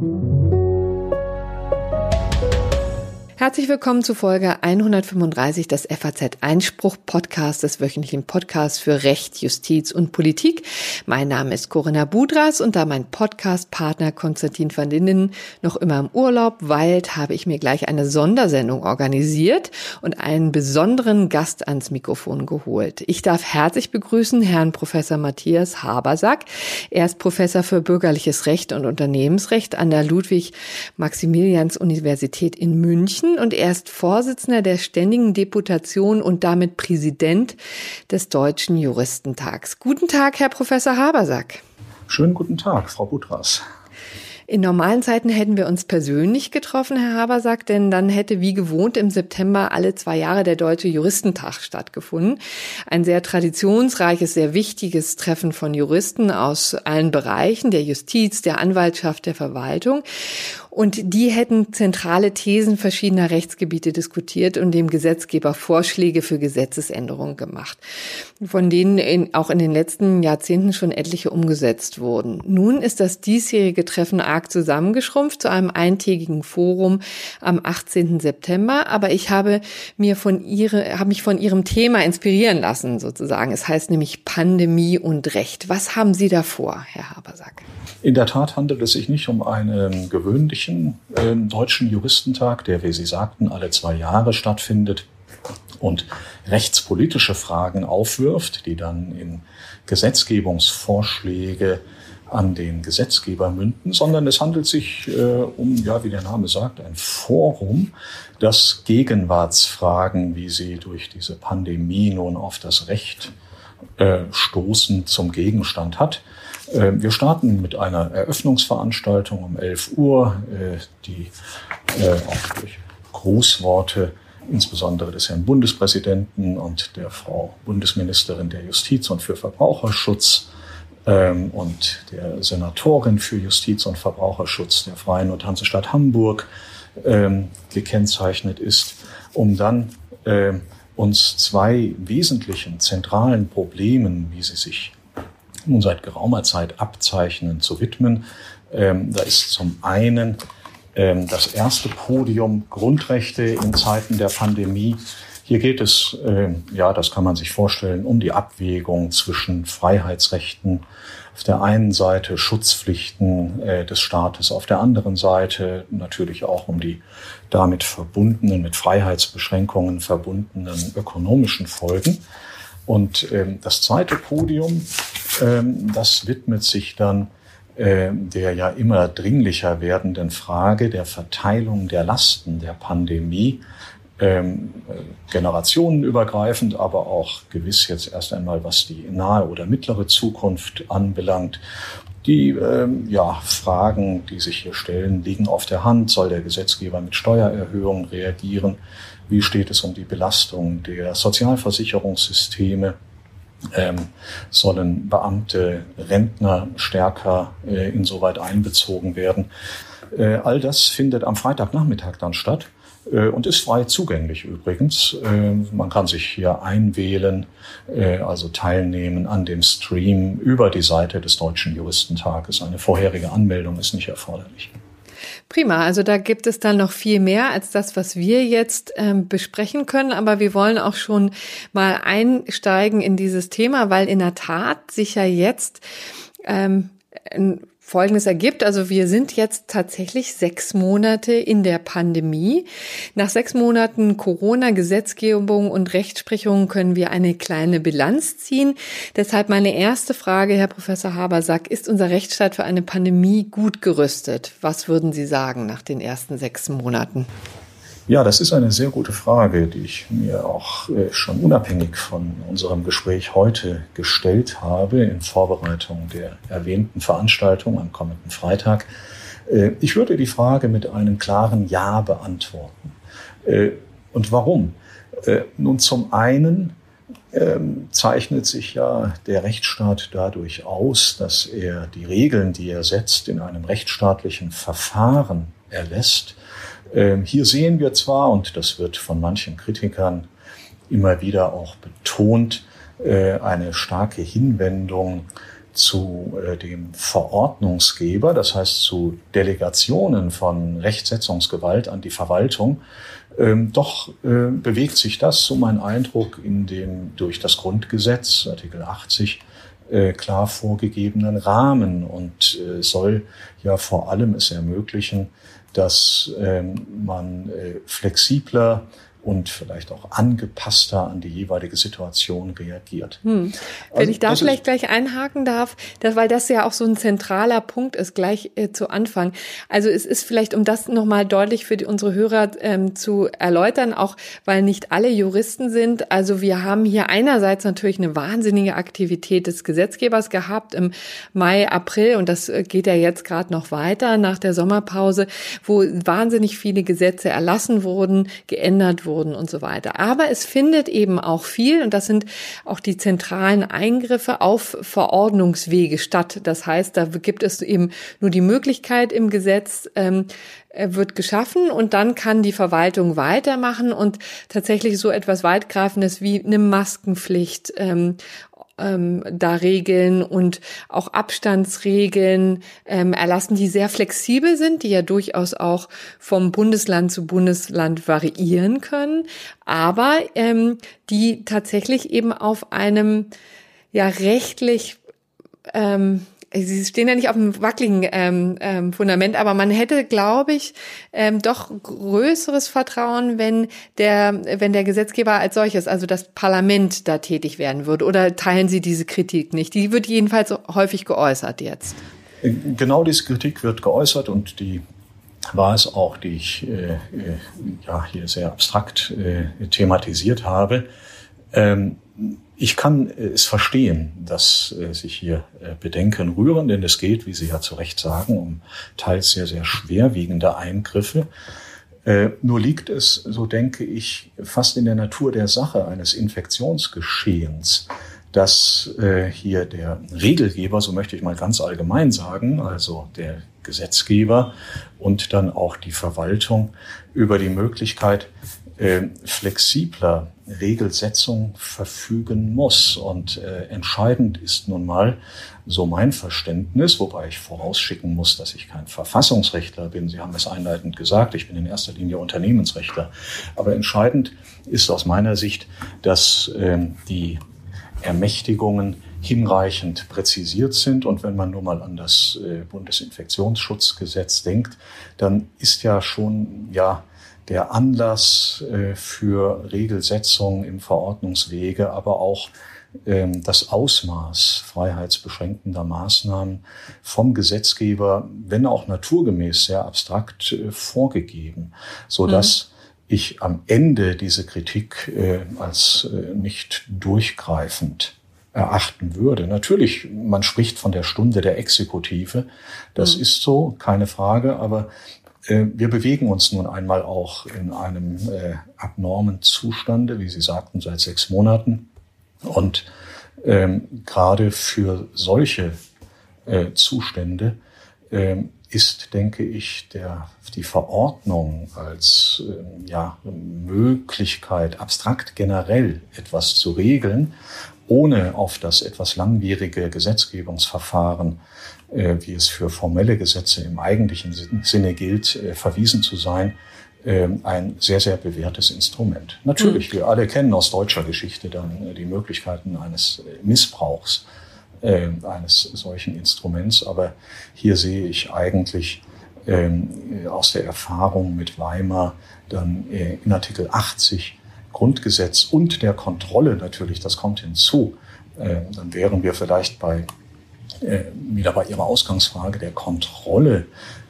[0.00, 0.59] Thank you.
[3.40, 9.92] Herzlich willkommen zu Folge 135 des FAZ Einspruch Podcast, des wöchentlichen Podcasts für Recht, Justiz
[9.92, 10.66] und Politik.
[11.06, 15.30] Mein Name ist Corinna Budras und da mein Podcastpartner Konstantin van Linden
[15.62, 19.70] noch immer im Urlaub weilt, habe ich mir gleich eine Sondersendung organisiert
[20.02, 23.02] und einen besonderen Gast ans Mikrofon geholt.
[23.06, 26.44] Ich darf herzlich begrüßen Herrn Professor Matthias Habersack.
[26.90, 33.54] Er ist Professor für bürgerliches Recht und Unternehmensrecht an der Ludwig-Maximilians-Universität in München Berlin und
[33.54, 37.56] er ist Vorsitzender der Ständigen Deputation und damit Präsident
[38.10, 39.78] des Deutschen Juristentags.
[39.78, 41.60] Guten Tag, Herr Professor Habersack.
[42.06, 43.62] Schönen guten Tag, Frau Butras.
[44.50, 48.96] In normalen Zeiten hätten wir uns persönlich getroffen, Herr Habersack, denn dann hätte wie gewohnt
[48.96, 52.40] im September alle zwei Jahre der Deutsche Juristentag stattgefunden.
[52.88, 59.26] Ein sehr traditionsreiches, sehr wichtiges Treffen von Juristen aus allen Bereichen, der Justiz, der Anwaltschaft,
[59.26, 60.02] der Verwaltung.
[60.70, 67.76] Und die hätten zentrale Thesen verschiedener Rechtsgebiete diskutiert und dem Gesetzgeber Vorschläge für Gesetzesänderungen gemacht,
[68.40, 72.40] von denen in, auch in den letzten Jahrzehnten schon etliche umgesetzt wurden.
[72.46, 77.00] Nun ist das diesjährige Treffen arg zusammengeschrumpft zu einem eintägigen Forum
[77.40, 78.20] am 18.
[78.20, 79.62] September, aber ich habe
[79.96, 83.50] mir von ihre, habe mich von ihrem Thema inspirieren lassen, sozusagen.
[83.50, 85.68] Es heißt nämlich Pandemie und Recht.
[85.68, 87.62] Was haben Sie davor, Herr Habersack?
[88.02, 92.82] In der Tat handelt es sich nicht um einen gewöhnlichen jährlichen äh, Deutschen Juristentag, der,
[92.82, 95.06] wie Sie sagten, alle zwei Jahre stattfindet
[95.78, 96.06] und
[96.46, 99.40] rechtspolitische Fragen aufwirft, die dann in
[99.86, 101.80] Gesetzgebungsvorschläge
[102.26, 106.80] an den Gesetzgeber münden, sondern es handelt sich äh, um, ja, wie der Name sagt,
[106.80, 107.92] ein Forum,
[108.38, 113.32] das Gegenwartsfragen, wie sie durch diese Pandemie nun auf das Recht
[113.96, 116.22] äh, stoßen, zum Gegenstand hat.
[116.72, 121.30] Ähm, wir starten mit einer Eröffnungsveranstaltung um 11 Uhr, äh, die
[122.00, 122.78] äh, auch durch
[123.12, 124.12] Grußworte
[124.50, 130.48] insbesondere des Herrn Bundespräsidenten und der Frau Bundesministerin der Justiz und für Verbraucherschutz
[131.06, 136.48] ähm, und der Senatorin für Justiz und Verbraucherschutz der Freien und Hansestadt Hamburg
[137.04, 138.94] ähm, gekennzeichnet ist,
[139.34, 139.90] um dann
[140.96, 144.92] uns zwei wesentlichen zentralen Problemen, wie sie sich
[145.66, 148.24] nun seit geraumer Zeit abzeichnen, zu widmen.
[148.72, 150.36] Ähm, da ist zum einen
[150.94, 154.96] ähm, das erste Podium Grundrechte in Zeiten der Pandemie.
[155.44, 160.80] Hier geht es, äh, ja, das kann man sich vorstellen, um die Abwägung zwischen Freiheitsrechten
[161.34, 166.80] auf der einen Seite, Schutzpflichten äh, des Staates auf der anderen Seite, natürlich auch um
[166.80, 167.02] die
[167.48, 172.18] damit verbundenen, mit Freiheitsbeschränkungen verbundenen ökonomischen Folgen.
[172.90, 174.84] Und ähm, das zweite Podium,
[175.40, 177.28] ähm, das widmet sich dann
[177.76, 183.60] äh, der ja immer dringlicher werdenden Frage der Verteilung der Lasten der Pandemie,
[184.18, 190.82] ähm, äh, generationenübergreifend, aber auch gewiss jetzt erst einmal, was die nahe oder mittlere Zukunft
[190.88, 191.60] anbelangt.
[192.26, 196.10] Die ähm, ja, Fragen, die sich hier stellen, liegen auf der Hand.
[196.10, 198.78] Soll der Gesetzgeber mit Steuererhöhungen reagieren?
[199.30, 202.94] Wie steht es um die Belastung der Sozialversicherungssysteme?
[203.76, 203.96] Ähm,
[204.50, 209.50] sollen Beamte, Rentner stärker äh, insoweit einbezogen werden?
[210.16, 212.66] Äh, all das findet am Freitagnachmittag dann statt
[213.12, 215.16] äh, und ist frei zugänglich übrigens.
[215.22, 217.46] Äh, man kann sich hier einwählen,
[217.94, 222.62] äh, also teilnehmen an dem Stream über die Seite des Deutschen Juristentages.
[222.62, 224.70] Eine vorherige Anmeldung ist nicht erforderlich.
[225.50, 229.26] Prima, also da gibt es dann noch viel mehr als das, was wir jetzt ähm,
[229.26, 231.32] besprechen können, aber wir wollen auch schon
[231.72, 235.80] mal einsteigen in dieses Thema, weil in der Tat sich ja jetzt
[236.44, 236.90] ähm,
[237.90, 238.62] Folgendes ergibt.
[238.62, 242.66] Also wir sind jetzt tatsächlich sechs Monate in der Pandemie.
[243.16, 248.76] Nach sechs Monaten Corona-Gesetzgebung und Rechtsprechung können wir eine kleine Bilanz ziehen.
[249.16, 254.52] Deshalb meine erste Frage, Herr Professor Habersack, ist unser Rechtsstaat für eine Pandemie gut gerüstet?
[254.60, 257.26] Was würden Sie sagen nach den ersten sechs Monaten?
[258.10, 262.34] Ja, das ist eine sehr gute Frage, die ich mir auch äh, schon unabhängig von
[262.48, 268.84] unserem Gespräch heute gestellt habe in Vorbereitung der erwähnten Veranstaltung am kommenden Freitag.
[269.48, 272.90] Äh, ich würde die Frage mit einem klaren Ja beantworten.
[273.46, 273.70] Äh,
[274.12, 274.74] und warum?
[275.56, 276.72] Nun, zum einen
[277.32, 283.28] ähm, zeichnet sich ja der Rechtsstaat dadurch aus, dass er die Regeln, die er setzt,
[283.28, 286.34] in einem rechtsstaatlichen Verfahren erlässt,
[286.92, 290.26] hier sehen wir zwar, und das wird von manchen Kritikern
[290.90, 292.64] immer wieder auch betont,
[293.02, 295.24] äh, eine starke Hinwendung
[295.72, 302.82] zu äh, dem Verordnungsgeber, das heißt zu Delegationen von Rechtsetzungsgewalt an die Verwaltung,
[303.38, 308.82] ähm, doch äh, bewegt sich das, so mein Eindruck, in dem durch das Grundgesetz, Artikel
[308.82, 309.40] 80,
[309.90, 313.22] äh, klar vorgegebenen Rahmen und soll
[313.62, 315.28] ja vor allem es ermöglichen,
[315.72, 318.86] dass ähm, man äh, flexibler
[319.22, 323.20] und vielleicht auch angepasster an die jeweilige Situation reagiert.
[323.22, 323.52] Hm.
[323.90, 326.96] Wenn also, ich da vielleicht gleich einhaken darf, das, weil das ja auch so ein
[326.96, 329.32] zentraler Punkt ist, gleich äh, zu Anfang.
[329.68, 333.92] Also es ist vielleicht, um das nochmal deutlich für die, unsere Hörer ähm, zu erläutern,
[333.92, 336.10] auch weil nicht alle Juristen sind.
[336.10, 340.92] Also wir haben hier einerseits natürlich eine wahnsinnige Aktivität des Gesetzgebers gehabt im
[341.34, 345.26] Mai, April und das äh, geht ja jetzt gerade noch weiter nach der Sommerpause,
[345.62, 349.98] wo wahnsinnig viele Gesetze erlassen wurden, geändert wurden wurden und so weiter.
[350.00, 352.24] Aber es findet eben auch viel, und das sind
[352.64, 356.40] auch die zentralen Eingriffe auf Verordnungswege statt.
[356.44, 357.90] Das heißt, da gibt es eben
[358.20, 360.26] nur die Möglichkeit im Gesetz, ähm,
[360.72, 366.58] wird geschaffen und dann kann die Verwaltung weitermachen und tatsächlich so etwas weitgreifendes wie eine
[366.58, 368.16] Maskenpflicht ähm,
[368.80, 375.54] ähm, da Regeln und auch Abstandsregeln ähm, erlassen, die sehr flexibel sind, die ja durchaus
[375.54, 375.88] auch
[376.18, 379.26] vom Bundesland zu Bundesland variieren können,
[379.64, 380.78] aber ähm,
[381.10, 383.26] die tatsächlich eben auf einem
[383.92, 384.98] ja rechtlich
[385.74, 390.52] ähm, sie stehen ja nicht auf einem wackeligen ähm, ähm, Fundament, aber man hätte, glaube
[390.52, 390.74] ich,
[391.12, 393.68] ähm, doch größeres Vertrauen, wenn
[393.98, 398.04] der, wenn der Gesetzgeber als solches, also das Parlament, da tätig werden würde.
[398.04, 399.74] Oder teilen Sie diese Kritik nicht?
[399.74, 401.94] Die wird jedenfalls häufig geäußert jetzt.
[402.42, 404.80] Genau diese Kritik wird geäußert und die
[405.52, 406.98] war es auch, die ich äh, äh
[407.86, 410.86] ja hier sehr abstrakt äh, thematisiert habe.
[411.52, 411.96] Ähm,
[412.60, 417.26] ich kann äh, es verstehen, dass äh, sich hier äh, Bedenken rühren, denn es geht,
[417.26, 418.60] wie Sie ja zu Recht sagen, um
[418.98, 421.26] teils sehr, sehr schwerwiegende Eingriffe.
[422.40, 427.88] Nur liegt es, so denke ich, fast in der Natur der Sache eines Infektionsgeschehens,
[428.32, 428.90] dass
[429.32, 434.54] hier der Regelgeber, so möchte ich mal ganz allgemein sagen, also der Gesetzgeber
[434.98, 436.70] und dann auch die Verwaltung
[437.12, 438.28] über die Möglichkeit
[439.26, 442.96] flexibler Regelsetzung verfügen muss.
[442.96, 445.18] Und äh, entscheidend ist nun mal
[445.66, 450.08] so mein Verständnis, wobei ich vorausschicken muss, dass ich kein Verfassungsrechtler bin.
[450.08, 453.10] Sie haben es einleitend gesagt, ich bin in erster Linie Unternehmensrechtler.
[453.56, 454.32] Aber entscheidend
[454.66, 455.66] ist aus meiner Sicht,
[456.02, 457.38] dass äh, die
[458.02, 461.04] Ermächtigungen hinreichend präzisiert sind.
[461.04, 464.78] Und wenn man nur mal an das äh, Bundesinfektionsschutzgesetz denkt,
[465.18, 467.04] dann ist ja schon, ja,
[467.48, 472.48] der Anlass äh, für Regelsetzung im Verordnungswege, aber auch
[473.06, 476.64] ähm, das Ausmaß freiheitsbeschränkender Maßnahmen
[477.02, 481.72] vom Gesetzgeber, wenn auch naturgemäß sehr abstrakt äh, vorgegeben,
[482.08, 483.04] so dass mhm.
[483.14, 488.14] ich am Ende diese Kritik äh, als nicht durchgreifend
[488.52, 489.46] erachten würde.
[489.46, 492.46] Natürlich, man spricht von der Stunde der Exekutive.
[492.94, 493.22] Das mhm.
[493.22, 494.56] ist so, keine Frage.
[494.56, 494.88] Aber
[495.46, 501.00] wir bewegen uns nun einmal auch in einem äh, abnormen Zustande, wie Sie sagten, seit
[501.00, 501.88] sechs Monaten.
[502.42, 502.84] Und
[503.44, 505.72] ähm, gerade für solche
[506.44, 507.56] äh, Zustände
[508.10, 516.72] ähm, ist, denke ich, der, die Verordnung als äh, ja, Möglichkeit, abstrakt generell etwas zu
[516.72, 517.32] regeln,
[517.88, 521.59] ohne auf das etwas langwierige Gesetzgebungsverfahren äh,
[521.92, 524.32] wie es für formelle Gesetze im eigentlichen
[524.62, 526.56] Sinne gilt, äh, verwiesen zu sein,
[527.04, 529.40] äh, ein sehr, sehr bewährtes Instrument.
[529.44, 529.98] Natürlich, mhm.
[529.98, 534.26] wir alle kennen aus deutscher Geschichte dann die Möglichkeiten eines Missbrauchs
[534.82, 537.12] eines solchen Instruments, aber
[537.52, 539.02] hier sehe ich eigentlich
[539.46, 542.14] ähm, aus der Erfahrung mit Weimar
[542.48, 544.38] dann in Artikel 80
[544.72, 547.98] Grundgesetz und der Kontrolle natürlich, das kommt hinzu,
[548.38, 550.06] dann wären wir vielleicht bei
[550.80, 553.66] äh, wieder bei Ihrer Ausgangsfrage der Kontrolle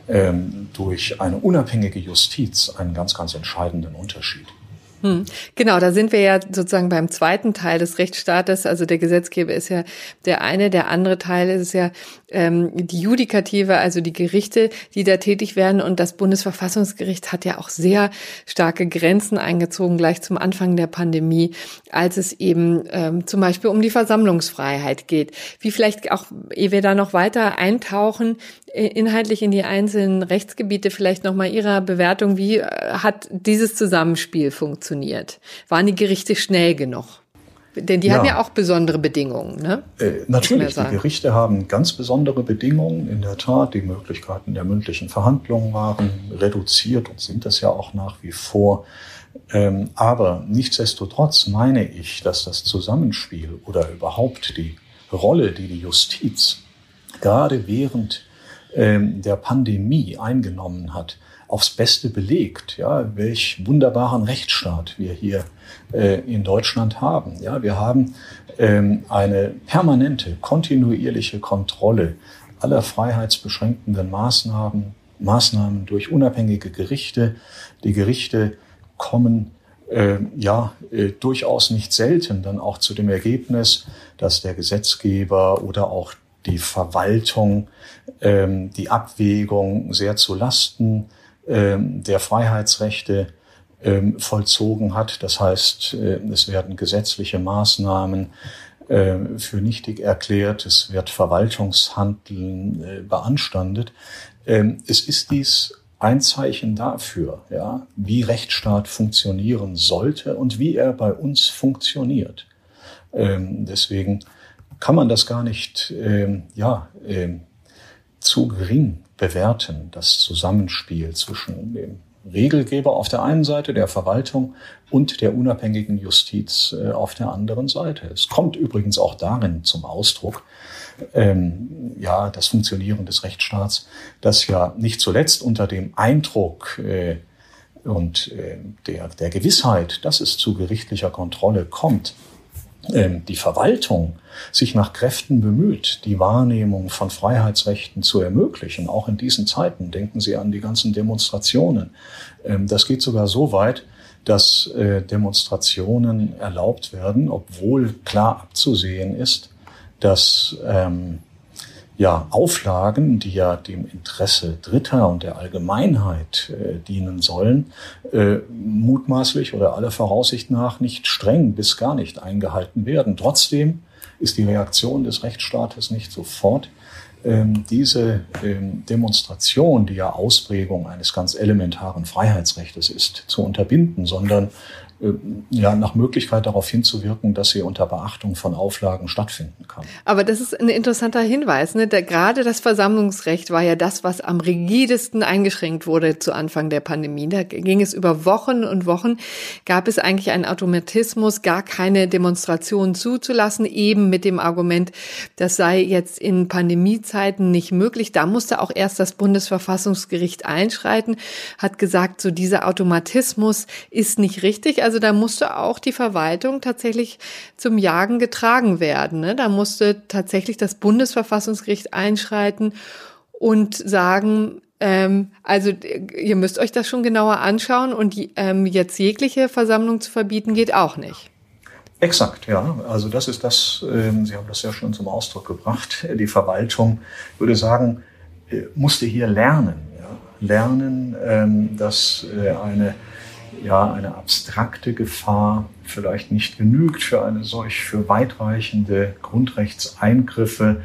[0.09, 4.47] ähm, durch eine unabhängige Justiz einen ganz, ganz entscheidenden Unterschied.
[5.03, 5.25] Hm.
[5.55, 8.67] Genau, da sind wir ja sozusagen beim zweiten Teil des Rechtsstaates.
[8.67, 9.85] Also der Gesetzgeber ist ja
[10.27, 11.91] der eine, der andere Teil ist ja
[12.29, 15.81] ähm, die Judikative, also die Gerichte, die da tätig werden.
[15.81, 18.11] Und das Bundesverfassungsgericht hat ja auch sehr
[18.47, 21.53] starke Grenzen eingezogen, gleich zum Anfang der Pandemie,
[21.91, 25.33] als es eben ähm, zum Beispiel um die Versammlungsfreiheit geht.
[25.61, 30.91] Wie vielleicht auch, ehe wir da noch weiter eintauchen, äh, inhaltlich in die einzelnen Rechtsgebiete
[30.91, 34.90] vielleicht nochmal Ihrer Bewertung, wie äh, hat dieses Zusammenspiel funktioniert?
[35.69, 37.07] Waren die Gerichte schnell genug?
[37.77, 38.15] Denn die ja.
[38.15, 39.85] haben ja auch besondere Bedingungen, ne?
[40.01, 43.09] Äh, natürlich, die Gerichte haben ganz besondere Bedingungen.
[43.09, 47.95] In der Tat, die Möglichkeiten der mündlichen Verhandlungen waren reduziert und sind das ja auch
[47.95, 48.87] nach wie vor.
[49.53, 54.77] Ähm, aber nichtsdestotrotz meine ich, dass das Zusammenspiel oder überhaupt die
[55.13, 56.65] Rolle, die die Justiz
[57.21, 58.25] gerade während
[58.75, 61.19] ähm, der Pandemie eingenommen hat,
[61.51, 65.45] aufs Beste belegt, ja, welch wunderbaren Rechtsstaat wir hier
[65.93, 67.43] äh, in Deutschland haben.
[67.43, 68.15] Ja, wir haben
[68.59, 72.15] ähm, eine permanente, kontinuierliche Kontrolle
[72.61, 77.35] aller freiheitsbeschränkenden Maßnahmen, Maßnahmen durch unabhängige Gerichte.
[77.83, 78.57] Die Gerichte
[78.97, 79.51] kommen
[79.91, 83.87] äh, ja äh, durchaus nicht selten dann auch zu dem Ergebnis,
[84.19, 86.15] dass der Gesetzgeber oder auch
[86.47, 87.67] die Verwaltung
[88.21, 91.07] ähm, die Abwägung sehr zu Lasten
[91.53, 93.27] der Freiheitsrechte
[93.83, 95.23] ähm, vollzogen hat.
[95.23, 98.31] Das heißt, äh, es werden gesetzliche Maßnahmen
[98.89, 103.93] äh, für nichtig erklärt, es wird Verwaltungshandeln äh, beanstandet.
[104.47, 110.93] Ähm, es ist dies ein Zeichen dafür, ja, wie Rechtsstaat funktionieren sollte und wie er
[110.93, 112.47] bei uns funktioniert.
[113.13, 114.21] Ähm, deswegen
[114.79, 117.43] kann man das gar nicht ähm, ja, ähm,
[118.21, 122.01] zu gering bewerten, das Zusammenspiel zwischen dem
[122.31, 124.55] Regelgeber auf der einen Seite, der Verwaltung
[124.91, 128.09] und der unabhängigen Justiz äh, auf der anderen Seite.
[128.13, 130.43] Es kommt übrigens auch darin zum Ausdruck,
[131.15, 133.87] ähm, ja, das Funktionieren des Rechtsstaats,
[134.21, 137.17] das ja nicht zuletzt unter dem Eindruck äh,
[137.85, 142.15] und äh, der, der Gewissheit, dass es zu gerichtlicher Kontrolle kommt,
[142.89, 144.17] die Verwaltung
[144.53, 149.91] sich nach Kräften bemüht, die Wahrnehmung von Freiheitsrechten zu ermöglichen, auch in diesen Zeiten.
[149.91, 151.91] Denken Sie an die ganzen Demonstrationen.
[152.45, 153.85] Ähm, das geht sogar so weit,
[154.25, 159.51] dass äh, Demonstrationen erlaubt werden, obwohl klar abzusehen ist,
[160.01, 161.21] dass ähm,
[162.01, 167.75] ja, Auflagen, die ja dem Interesse Dritter und der Allgemeinheit äh, dienen sollen,
[168.11, 173.19] äh, mutmaßlich oder aller Voraussicht nach nicht streng bis gar nicht eingehalten werden.
[173.19, 173.83] Trotzdem
[174.19, 176.71] ist die Reaktion des Rechtsstaates nicht sofort.
[177.23, 184.49] Ähm, diese ähm, Demonstration, die ja Ausprägung eines ganz elementaren Freiheitsrechts ist, zu unterbinden, sondern
[185.49, 189.85] ja, nach Möglichkeit darauf hinzuwirken, dass sie unter Beachtung von Auflagen stattfinden kann.
[190.05, 191.75] Aber das ist ein interessanter Hinweis.
[191.75, 191.87] Ne?
[191.87, 196.81] Da, gerade das Versammlungsrecht war ja das, was am rigidesten eingeschränkt wurde zu Anfang der
[196.81, 197.29] Pandemie.
[197.29, 199.17] Da ging es über Wochen und Wochen,
[199.65, 204.93] gab es eigentlich einen Automatismus, gar keine Demonstrationen zuzulassen, eben mit dem Argument,
[205.37, 208.13] das sei jetzt in Pandemiezeiten nicht möglich.
[208.13, 211.17] Da musste auch erst das Bundesverfassungsgericht einschreiten,
[211.57, 214.83] hat gesagt, so dieser Automatismus ist nicht richtig.
[214.83, 217.21] Also also da musste auch die Verwaltung tatsächlich
[217.57, 219.21] zum Jagen getragen werden.
[219.21, 219.37] Ne?
[219.37, 222.73] Da musste tatsächlich das Bundesverfassungsgericht einschreiten
[223.31, 229.49] und sagen, ähm, also ihr müsst euch das schon genauer anschauen und ähm, jetzt jegliche
[229.49, 231.31] Versammlung zu verbieten geht auch nicht.
[232.01, 232.81] Exakt, ja.
[232.89, 236.05] Also das ist das, ähm, Sie haben das ja schon zum Ausdruck gebracht.
[236.19, 236.99] Die Verwaltung,
[237.39, 238.03] würde sagen,
[238.51, 239.77] äh, musste hier lernen.
[239.97, 240.09] Ja?
[240.41, 242.97] Lernen, ähm, dass äh, eine
[243.63, 250.83] ja eine abstrakte Gefahr vielleicht nicht genügt für eine solch für weitreichende Grundrechtseingriffe,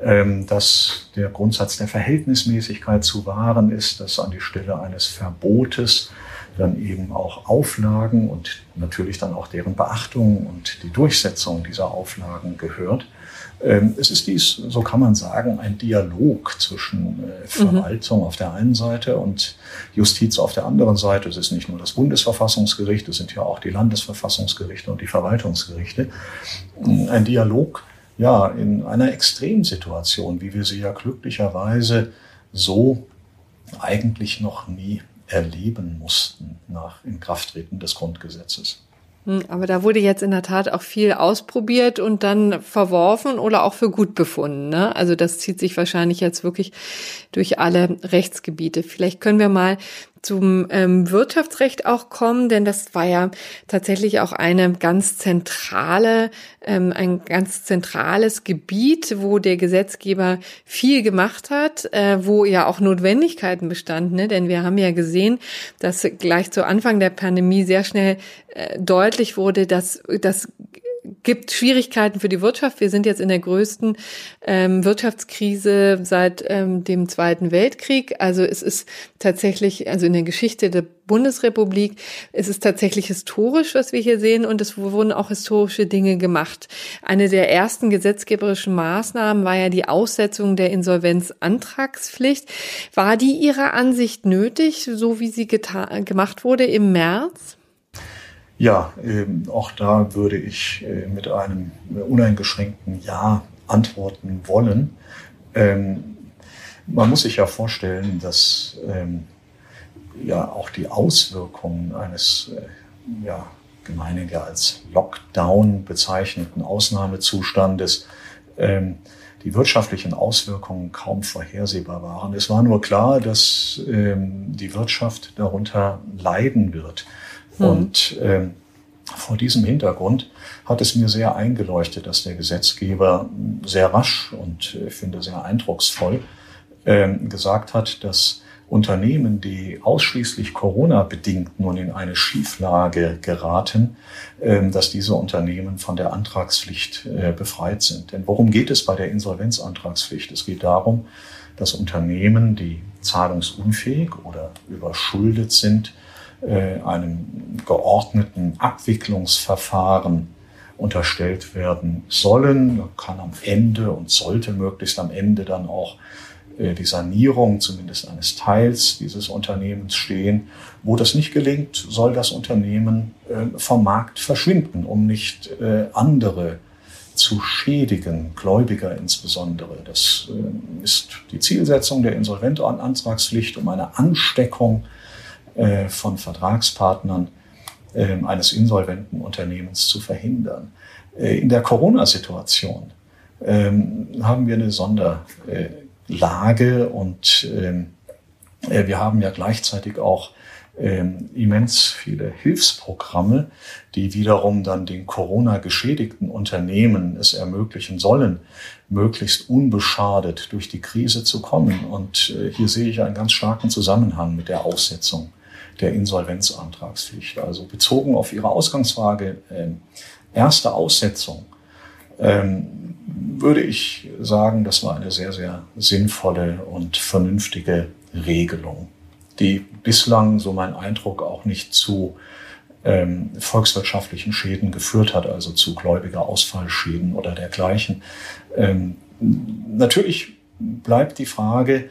[0.00, 6.10] ähm, dass der Grundsatz der Verhältnismäßigkeit zu wahren ist, dass an die Stelle eines Verbotes
[6.58, 12.56] dann eben auch Auflagen und natürlich dann auch deren Beachtung und die Durchsetzung dieser Auflagen
[12.56, 13.06] gehört.
[13.62, 18.24] Ähm, es ist dies, so kann man sagen, ein Dialog zwischen äh, Verwaltung mhm.
[18.24, 19.56] auf der einen Seite und
[19.94, 21.28] Justiz auf der anderen Seite.
[21.28, 26.10] Es ist nicht nur das Bundesverfassungsgericht, es sind ja auch die Landesverfassungsgerichte und die Verwaltungsgerichte.
[26.84, 27.82] Ein Dialog,
[28.18, 32.12] ja, in einer Extremsituation, wie wir sie ja glücklicherweise
[32.52, 33.06] so
[33.80, 38.85] eigentlich noch nie erleben mussten nach Inkrafttreten des Grundgesetzes.
[39.26, 43.64] Hm, aber da wurde jetzt in der Tat auch viel ausprobiert und dann verworfen oder
[43.64, 44.68] auch für gut befunden.
[44.68, 44.94] Ne?
[44.94, 46.72] Also das zieht sich wahrscheinlich jetzt wirklich
[47.32, 48.84] durch alle Rechtsgebiete.
[48.84, 49.78] Vielleicht können wir mal
[50.26, 53.30] zum ähm, Wirtschaftsrecht auch kommen, denn das war ja
[53.68, 56.30] tatsächlich auch eine ganz zentrale,
[56.60, 62.80] ähm, ein ganz zentrales Gebiet, wo der Gesetzgeber viel gemacht hat, äh, wo ja auch
[62.80, 64.26] Notwendigkeiten bestanden, ne?
[64.26, 65.38] denn wir haben ja gesehen,
[65.78, 68.16] dass gleich zu Anfang der Pandemie sehr schnell
[68.48, 70.48] äh, deutlich wurde, dass das
[71.22, 72.80] gibt Schwierigkeiten für die Wirtschaft.
[72.80, 73.96] Wir sind jetzt in der größten
[74.46, 78.16] ähm, Wirtschaftskrise seit ähm, dem Zweiten Weltkrieg.
[78.18, 82.00] Also es ist tatsächlich, also in der Geschichte der Bundesrepublik,
[82.32, 86.68] es ist tatsächlich historisch, was wir hier sehen, und es wurden auch historische Dinge gemacht.
[87.02, 92.50] Eine der ersten gesetzgeberischen Maßnahmen war ja die Aussetzung der Insolvenzantragspflicht.
[92.94, 97.56] War die Ihrer Ansicht nötig, so wie sie gemacht wurde im März?
[98.58, 104.96] Ja, ähm, auch da würde ich äh, mit einem uneingeschränkten Ja antworten wollen.
[105.54, 106.16] Ähm,
[106.86, 109.24] man muss sich ja vorstellen, dass ähm,
[110.22, 113.46] ja auch die Auswirkungen eines äh, ja,
[113.84, 118.06] gemeinhin als Lockdown bezeichneten Ausnahmezustandes
[118.56, 118.96] ähm,
[119.44, 122.34] die wirtschaftlichen Auswirkungen kaum vorhersehbar waren.
[122.34, 127.06] Es war nur klar, dass ähm, die Wirtschaft darunter leiden wird.
[127.58, 127.66] Mhm.
[127.66, 128.54] Und ähm,
[129.14, 130.30] vor diesem Hintergrund
[130.64, 133.28] hat es mir sehr eingeleuchtet, dass der Gesetzgeber
[133.64, 136.20] sehr rasch und ich finde sehr eindrucksvoll
[136.84, 143.96] ähm, gesagt hat, dass Unternehmen, die ausschließlich Corona-bedingt nun in eine Schieflage geraten,
[144.42, 148.10] ähm, dass diese Unternehmen von der Antragspflicht äh, befreit sind.
[148.10, 150.32] Denn worum geht es bei der Insolvenzantragspflicht?
[150.32, 151.06] Es geht darum,
[151.56, 155.92] dass Unternehmen, die zahlungsunfähig oder überschuldet sind,
[156.42, 160.28] äh, einem geordneten Abwicklungsverfahren
[160.76, 162.82] unterstellt werden sollen.
[162.98, 165.96] Kann am Ende und sollte möglichst am Ende dann auch
[166.58, 170.48] äh, die Sanierung zumindest eines Teils dieses Unternehmens stehen.
[170.82, 175.50] Wo das nicht gelingt, soll das Unternehmen äh, vom Markt verschwinden, um nicht
[175.94, 176.58] andere
[177.14, 179.78] zu schädigen, Gläubiger insbesondere.
[179.86, 180.28] Das
[180.82, 184.84] ist die Zielsetzung der Insolventantragspflicht, um eine Ansteckung
[185.56, 187.28] äh, von Vertragspartnern
[187.94, 190.72] ähm, eines insolventen Unternehmens zu verhindern.
[191.18, 192.92] Äh, in der Corona-Situation
[193.42, 195.30] ähm, haben wir eine Sonderlage
[196.90, 197.94] und ähm,
[198.68, 200.32] äh, wir haben ja gleichzeitig auch
[200.78, 203.46] immens viele Hilfsprogramme,
[203.94, 208.40] die wiederum dann den Corona-geschädigten Unternehmen es ermöglichen sollen,
[208.90, 211.86] möglichst unbeschadet durch die Krise zu kommen.
[211.86, 215.32] Und hier sehe ich einen ganz starken Zusammenhang mit der Aussetzung
[215.80, 217.38] der Insolvenzantragspflicht.
[217.38, 219.68] Also bezogen auf Ihre Ausgangsfrage, äh,
[220.34, 221.46] erste Aussetzung,
[222.18, 222.94] ähm,
[223.38, 228.88] würde ich sagen, das war eine sehr, sehr sinnvolle und vernünftige Regelung,
[229.38, 232.16] die bislang, so mein Eindruck, auch nicht zu
[232.84, 238.02] ähm, volkswirtschaftlichen Schäden geführt hat, also zu gläubiger Ausfallschäden oder dergleichen.
[238.56, 241.90] Ähm, natürlich bleibt die Frage,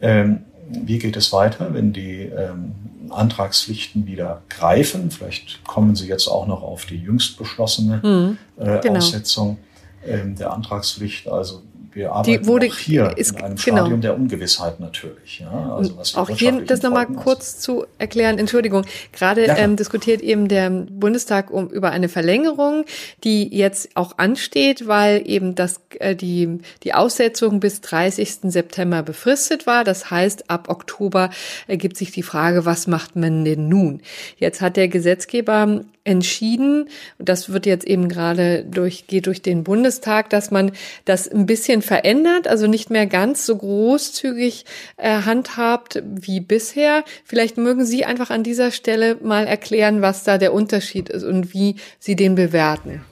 [0.00, 2.72] ähm, wie geht es weiter, wenn die ähm,
[3.10, 5.10] Antragspflichten wieder greifen?
[5.10, 8.98] Vielleicht kommen Sie jetzt auch noch auf die jüngst beschlossene mhm, äh, genau.
[8.98, 9.58] Aussetzung
[10.04, 11.28] ähm, der Antragspflicht.
[11.28, 11.62] Also
[11.96, 13.78] wir arbeiten die wurde, auch hier ist, in einem genau.
[13.78, 15.40] Stadium der Ungewissheit natürlich.
[15.40, 18.38] Ja, also was auch hier das nochmal kurz zu erklären.
[18.38, 22.84] Entschuldigung, gerade ja, ähm, diskutiert eben der Bundestag um über eine Verlängerung,
[23.24, 28.40] die jetzt auch ansteht, weil eben das äh, die die Aussetzung bis 30.
[28.52, 29.82] September befristet war.
[29.82, 31.30] Das heißt, ab Oktober
[31.66, 34.02] ergibt sich die Frage, was macht man denn nun?
[34.36, 36.88] Jetzt hat der Gesetzgeber entschieden,
[37.18, 40.72] das wird jetzt eben gerade durch, geht durch den Bundestag, dass man
[41.04, 44.64] das ein bisschen verändert, also nicht mehr ganz so großzügig
[44.96, 47.04] äh, handhabt wie bisher.
[47.24, 51.52] Vielleicht mögen Sie einfach an dieser Stelle mal erklären, was da der Unterschied ist und
[51.52, 53.02] wie Sie den bewerten.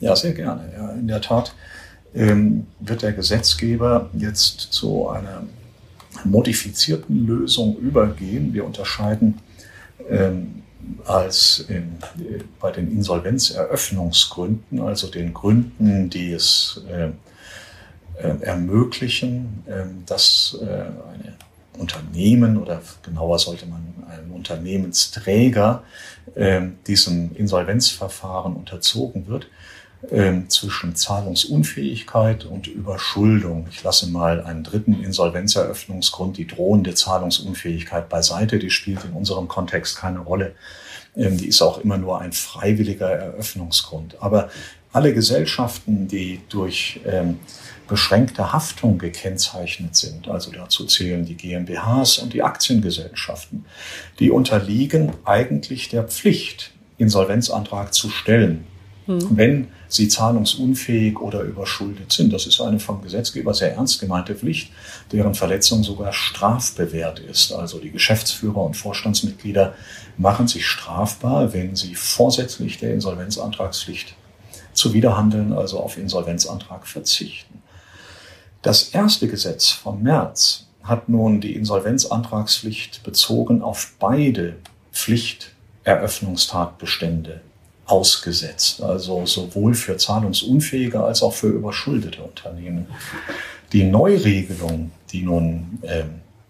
[0.00, 0.72] Ja, sehr gerne.
[0.76, 1.54] Ja, in der Tat
[2.14, 5.44] ähm, wird der Gesetzgeber jetzt zu einer
[6.24, 8.52] modifizierten Lösung übergehen.
[8.52, 9.38] Wir unterscheiden
[10.10, 10.61] ähm,
[11.06, 11.98] als in,
[12.60, 17.10] bei den Insolvenzeröffnungsgründen, also den Gründen, die es äh,
[18.18, 21.34] äh, ermöglichen, äh, dass eine
[21.78, 25.82] Unternehmen oder genauer sollte man ein Unternehmensträger
[26.34, 29.48] äh, diesem Insolvenzverfahren unterzogen wird,
[30.10, 33.68] ähm, zwischen Zahlungsunfähigkeit und Überschuldung.
[33.70, 38.58] Ich lasse mal einen dritten Insolvenzeröffnungsgrund, die drohende Zahlungsunfähigkeit beiseite.
[38.58, 40.54] Die spielt in unserem Kontext keine Rolle.
[41.16, 44.16] Ähm, die ist auch immer nur ein freiwilliger Eröffnungsgrund.
[44.20, 44.50] Aber
[44.92, 47.38] alle Gesellschaften, die durch ähm,
[47.88, 53.64] beschränkte Haftung gekennzeichnet sind, also dazu zählen die GmbHs und die Aktiengesellschaften,
[54.18, 58.64] die unterliegen eigentlich der Pflicht, Insolvenzantrag zu stellen.
[59.06, 59.36] Hm.
[59.36, 62.32] Wenn sie zahlungsunfähig oder überschuldet sind.
[62.32, 64.72] Das ist eine vom Gesetzgeber sehr ernst gemeinte Pflicht,
[65.12, 67.52] deren Verletzung sogar strafbewehrt ist.
[67.52, 69.74] Also die Geschäftsführer und Vorstandsmitglieder
[70.16, 74.14] machen sich strafbar, wenn sie vorsätzlich der Insolvenzantragspflicht
[74.72, 77.62] zuwiderhandeln, also auf Insolvenzantrag verzichten.
[78.62, 84.56] Das erste Gesetz vom März hat nun die Insolvenzantragspflicht bezogen auf beide
[84.92, 87.42] Pflichteröffnungstatbestände
[87.86, 92.86] ausgesetzt, also sowohl für zahlungsunfähige als auch für überschuldete Unternehmen.
[93.72, 96.04] Die Neuregelung, die nun äh,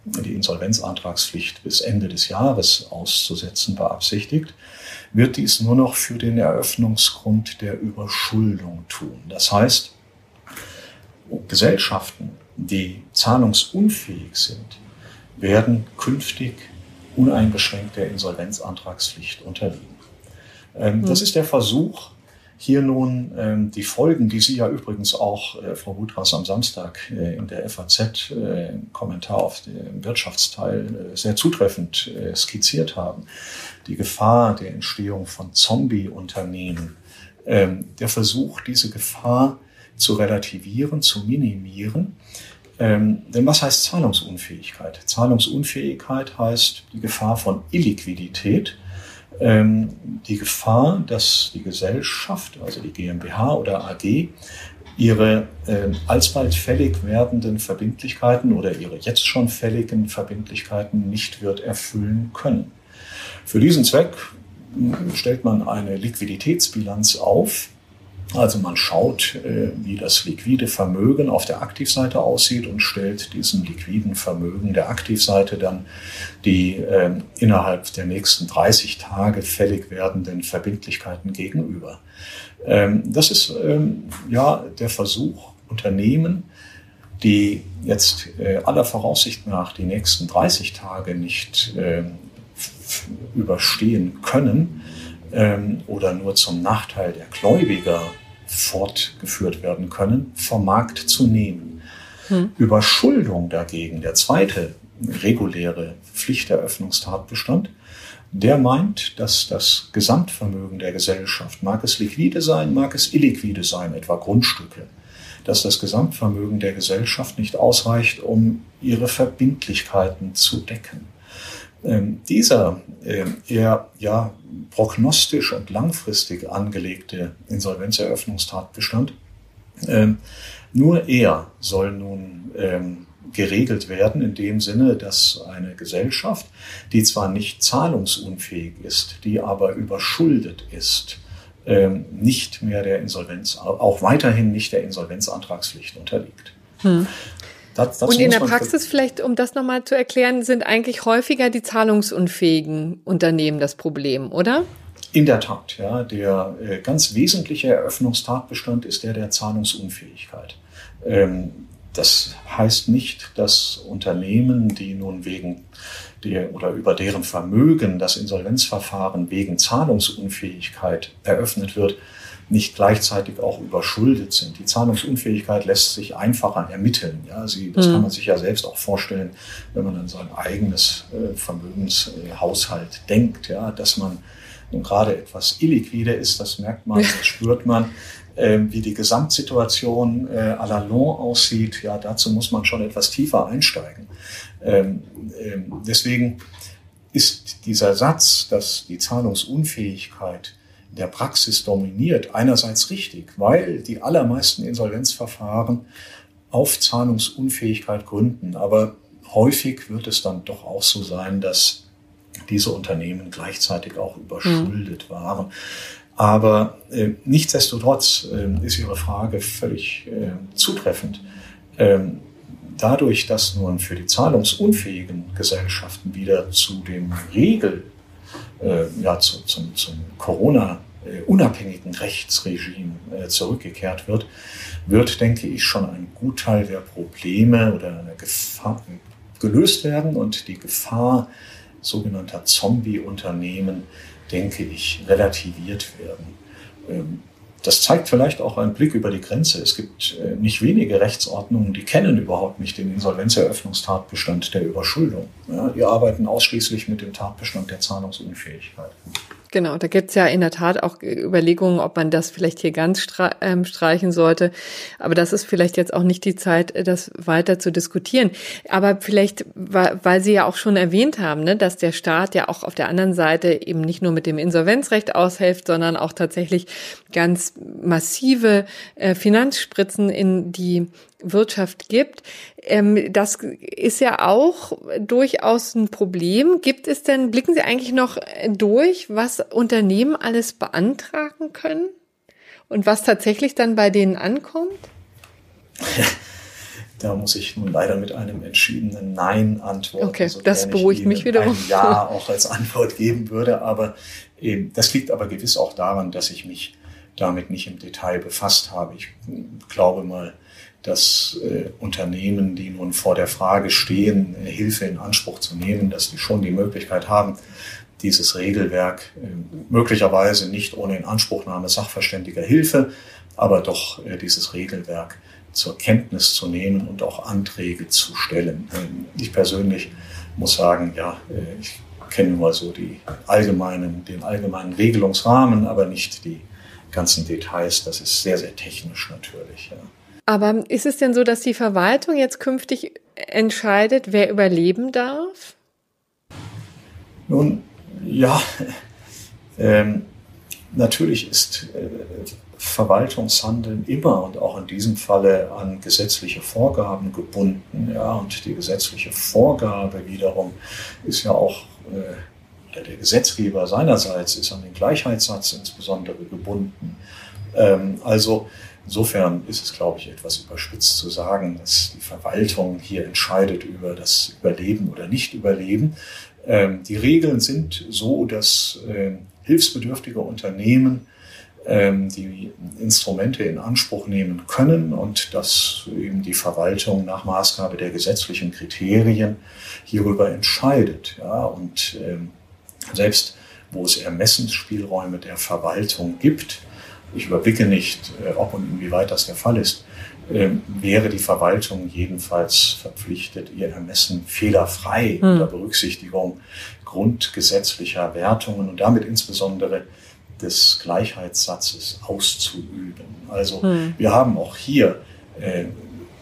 [0.04, 4.52] die Insolvenzantragspflicht bis Ende des Jahres auszusetzen beabsichtigt,
[5.12, 9.20] wird dies nur noch für den Eröffnungsgrund der Überschuldung tun.
[9.28, 9.92] Das heißt,
[11.48, 14.78] Gesellschaften, die zahlungsunfähig sind,
[15.36, 16.54] werden künftig
[17.16, 19.91] uneingeschränkt der Insolvenzantragspflicht unterliegen.
[20.74, 21.24] Ähm, das hm.
[21.24, 22.10] ist der Versuch,
[22.64, 27.10] hier nun ähm, die Folgen, die Sie ja übrigens auch, äh, Frau Wutras, am Samstag
[27.10, 32.94] äh, in der FAZ äh, im Kommentar auf dem Wirtschaftsteil äh, sehr zutreffend äh, skizziert
[32.94, 33.24] haben.
[33.88, 36.96] Die Gefahr der Entstehung von Zombie-Unternehmen,
[37.46, 39.58] ähm, der Versuch, diese Gefahr
[39.96, 42.14] zu relativieren, zu minimieren.
[42.78, 45.00] Ähm, denn was heißt Zahlungsunfähigkeit?
[45.04, 48.78] Zahlungsunfähigkeit heißt die Gefahr von Illiquidität,
[49.42, 49.90] ähm,
[50.26, 54.28] die Gefahr, dass die Gesellschaft, also die GmbH oder AG,
[54.96, 62.30] ihre äh, alsbald fällig werdenden Verbindlichkeiten oder ihre jetzt schon fälligen Verbindlichkeiten nicht wird erfüllen
[62.34, 62.72] können.
[63.44, 64.14] Für diesen Zweck
[64.74, 67.68] hm, stellt man eine Liquiditätsbilanz auf,
[68.34, 73.62] also man schaut, äh, wie das liquide Vermögen auf der Aktivseite aussieht und stellt diesem
[73.64, 75.86] liquiden Vermögen der Aktivseite dann
[76.44, 82.00] die ähm, innerhalb der nächsten 30 Tage fällig werdenden Verbindlichkeiten gegenüber.
[82.64, 86.44] Ähm, das ist ähm, ja der Versuch, Unternehmen,
[87.22, 91.74] die jetzt äh, aller Voraussicht nach die nächsten 30 Tage nicht
[93.34, 94.82] überstehen können,
[95.86, 98.02] oder nur zum Nachteil der Gläubiger
[98.52, 101.80] fortgeführt werden können, vom Markt zu nehmen.
[102.28, 102.52] Hm.
[102.58, 104.74] Überschuldung dagegen, der zweite
[105.22, 107.70] reguläre Pflichteröffnungstatbestand,
[108.30, 113.94] der meint, dass das Gesamtvermögen der Gesellschaft, mag es liquide sein, mag es illiquide sein,
[113.94, 114.86] etwa Grundstücke,
[115.44, 121.11] dass das Gesamtvermögen der Gesellschaft nicht ausreicht, um ihre Verbindlichkeiten zu decken.
[121.84, 124.32] Ähm, dieser äh, eher ja,
[124.70, 129.14] prognostisch und langfristig angelegte Insolvenzeröffnungstatbestand,
[129.86, 130.08] äh,
[130.72, 136.46] nur er soll nun ähm, geregelt werden in dem Sinne, dass eine Gesellschaft,
[136.92, 141.18] die zwar nicht zahlungsunfähig ist, die aber überschuldet ist,
[141.66, 146.52] ähm, nicht mehr der Insolvenz, auch weiterhin nicht der Insolvenzantragspflicht unterliegt.
[146.78, 147.06] Hm.
[147.74, 151.62] Das, und in der Praxis vielleicht, um das nochmal zu erklären, sind eigentlich häufiger die
[151.62, 154.64] zahlungsunfähigen Unternehmen das Problem, oder?
[155.12, 156.02] In der Tat, ja.
[156.04, 160.56] Der äh, ganz wesentliche Eröffnungstatbestand ist der der Zahlungsunfähigkeit.
[161.04, 161.50] Ähm,
[161.92, 165.64] das heißt nicht, dass Unternehmen, die nun wegen
[166.24, 171.96] der oder über deren Vermögen das Insolvenzverfahren wegen Zahlungsunfähigkeit eröffnet wird,
[172.52, 174.58] nicht gleichzeitig auch überschuldet sind.
[174.58, 177.24] Die Zahlungsunfähigkeit lässt sich einfacher ermitteln.
[177.26, 177.92] Ja, sie, das mhm.
[177.92, 179.30] kann man sich ja selbst auch vorstellen,
[179.72, 184.18] wenn man an sein eigenes äh, Vermögenshaushalt äh, denkt, ja, dass man
[184.70, 187.90] nun gerade etwas illiquide ist, das merkt man, das spürt man.
[188.34, 193.10] Äh, wie die Gesamtsituation äh, à la long aussieht, ja, dazu muss man schon etwas
[193.10, 194.08] tiefer einsteigen.
[194.62, 195.02] Ähm,
[195.40, 196.38] ähm, deswegen
[197.12, 200.54] ist dieser Satz, dass die Zahlungsunfähigkeit
[200.92, 205.86] der Praxis dominiert, einerseits richtig, weil die allermeisten Insolvenzverfahren
[206.50, 208.56] auf Zahlungsunfähigkeit gründen.
[208.56, 208.96] Aber
[209.34, 211.84] häufig wird es dann doch auch so sein, dass
[212.50, 215.14] diese Unternehmen gleichzeitig auch überschuldet mhm.
[215.14, 215.52] waren.
[216.16, 221.22] Aber äh, nichtsdestotrotz äh, ist Ihre Frage völlig äh, zutreffend.
[221.78, 222.20] Ähm,
[222.76, 227.84] dadurch, dass nun für die zahlungsunfähigen Gesellschaften wieder zu dem Regel
[228.60, 234.26] äh, ja, zu, zum, zum Corona-unabhängigen Rechtsregime äh, zurückgekehrt wird,
[234.86, 238.82] wird, denke ich, schon ein Gutteil der Probleme oder eine Gefahr
[239.40, 241.28] gelöst werden und die Gefahr
[241.80, 243.84] sogenannter Zombie-Unternehmen,
[244.30, 247.22] denke ich, relativiert werden.
[247.62, 249.62] Das zeigt vielleicht auch einen Blick über die Grenze.
[249.62, 255.28] Es gibt äh, nicht wenige Rechtsordnungen, die kennen überhaupt nicht den Insolvenzeröffnungstatbestand der Überschuldung.
[255.74, 258.90] Die arbeiten ausschließlich mit dem Tatbestand der Zahlungsunfähigkeit.
[259.52, 263.06] Genau, da gibt's ja in der Tat auch Überlegungen, ob man das vielleicht hier ganz
[263.42, 264.50] ähm, streichen sollte.
[264.98, 268.30] Aber das ist vielleicht jetzt auch nicht die Zeit, das weiter zu diskutieren.
[268.70, 272.64] Aber vielleicht, weil Sie ja auch schon erwähnt haben, ne, dass der Staat ja auch
[272.64, 276.66] auf der anderen Seite eben nicht nur mit dem Insolvenzrecht aushilft, sondern auch tatsächlich
[277.12, 280.86] ganz massive äh, Finanzspritzen in die
[281.22, 282.22] Wirtschaft gibt.
[282.62, 286.60] Ähm, das ist ja auch durchaus ein Problem.
[286.60, 291.88] Gibt es denn, blicken Sie eigentlich noch durch, was Unternehmen alles beantragen können
[292.68, 294.78] und was tatsächlich dann bei denen ankommt?
[297.02, 300.06] Da muss ich nun leider mit einem entschiedenen Nein antworten.
[300.06, 301.50] Okay, so das beruhigt mich wiederum.
[301.52, 303.96] Ein Ja auch als Antwort geben würde, aber
[304.40, 306.76] eben, das liegt aber gewiss auch daran, dass ich mich
[307.16, 308.94] damit nicht im Detail befasst habe.
[308.94, 309.08] Ich
[309.68, 310.32] glaube mal,
[310.82, 315.90] dass äh, Unternehmen, die nun vor der Frage stehen, äh, Hilfe in Anspruch zu nehmen,
[315.90, 317.38] dass die schon die Möglichkeit haben,
[318.02, 319.26] dieses Regelwerk äh,
[319.70, 322.92] möglicherweise nicht ohne Inanspruchnahme sachverständiger Hilfe,
[323.36, 325.18] aber doch äh, dieses Regelwerk
[325.52, 328.68] zur Kenntnis zu nehmen und auch Anträge zu stellen.
[328.74, 329.92] Ähm, ich persönlich
[330.36, 331.78] muss sagen, ja, äh, ich
[332.10, 336.40] kenne mal so die allgemeinen, den allgemeinen Regelungsrahmen, aber nicht die
[336.90, 337.84] ganzen Details.
[337.84, 339.70] Das ist sehr, sehr technisch natürlich.
[339.70, 339.76] Ja.
[340.24, 345.56] Aber ist es denn so, dass die Verwaltung jetzt künftig entscheidet, wer überleben darf?
[347.28, 347.62] Nun,
[348.04, 348.40] ja,
[349.58, 350.06] ähm,
[350.72, 351.88] natürlich ist äh,
[352.56, 357.90] Verwaltungshandeln immer und auch in diesem Falle an gesetzliche Vorgaben gebunden.
[357.92, 360.52] Ja, und die gesetzliche Vorgabe wiederum
[361.04, 366.96] ist ja auch, äh, der Gesetzgeber seinerseits ist an den Gleichheitssatz insbesondere gebunden.
[367.54, 368.48] Ähm, also
[368.84, 373.94] Insofern ist es, glaube ich, etwas überspitzt zu sagen, dass die Verwaltung hier entscheidet über
[373.94, 375.96] das Überleben oder Nicht-Überleben.
[376.46, 381.06] Ähm, die Regeln sind so, dass ähm, hilfsbedürftige Unternehmen
[381.64, 387.90] ähm, die Instrumente in Anspruch nehmen können und dass eben die Verwaltung nach Maßgabe der
[387.90, 389.36] gesetzlichen Kriterien
[389.84, 391.16] hierüber entscheidet.
[391.18, 391.98] Ja, und
[392.92, 393.36] selbst
[393.72, 396.60] wo es Ermessensspielräume der Verwaltung gibt,
[397.14, 399.84] ich überblicke nicht, äh, ob und inwieweit das der Fall ist,
[400.30, 405.32] ähm, wäre die Verwaltung jedenfalls verpflichtet, ihr Ermessen fehlerfrei hm.
[405.32, 406.40] unter Berücksichtigung
[406.84, 409.84] grundgesetzlicher Wertungen und damit insbesondere
[410.40, 413.04] des Gleichheitssatzes auszuüben.
[413.28, 413.94] Also hm.
[413.98, 415.00] wir haben auch hier
[415.40, 415.64] äh,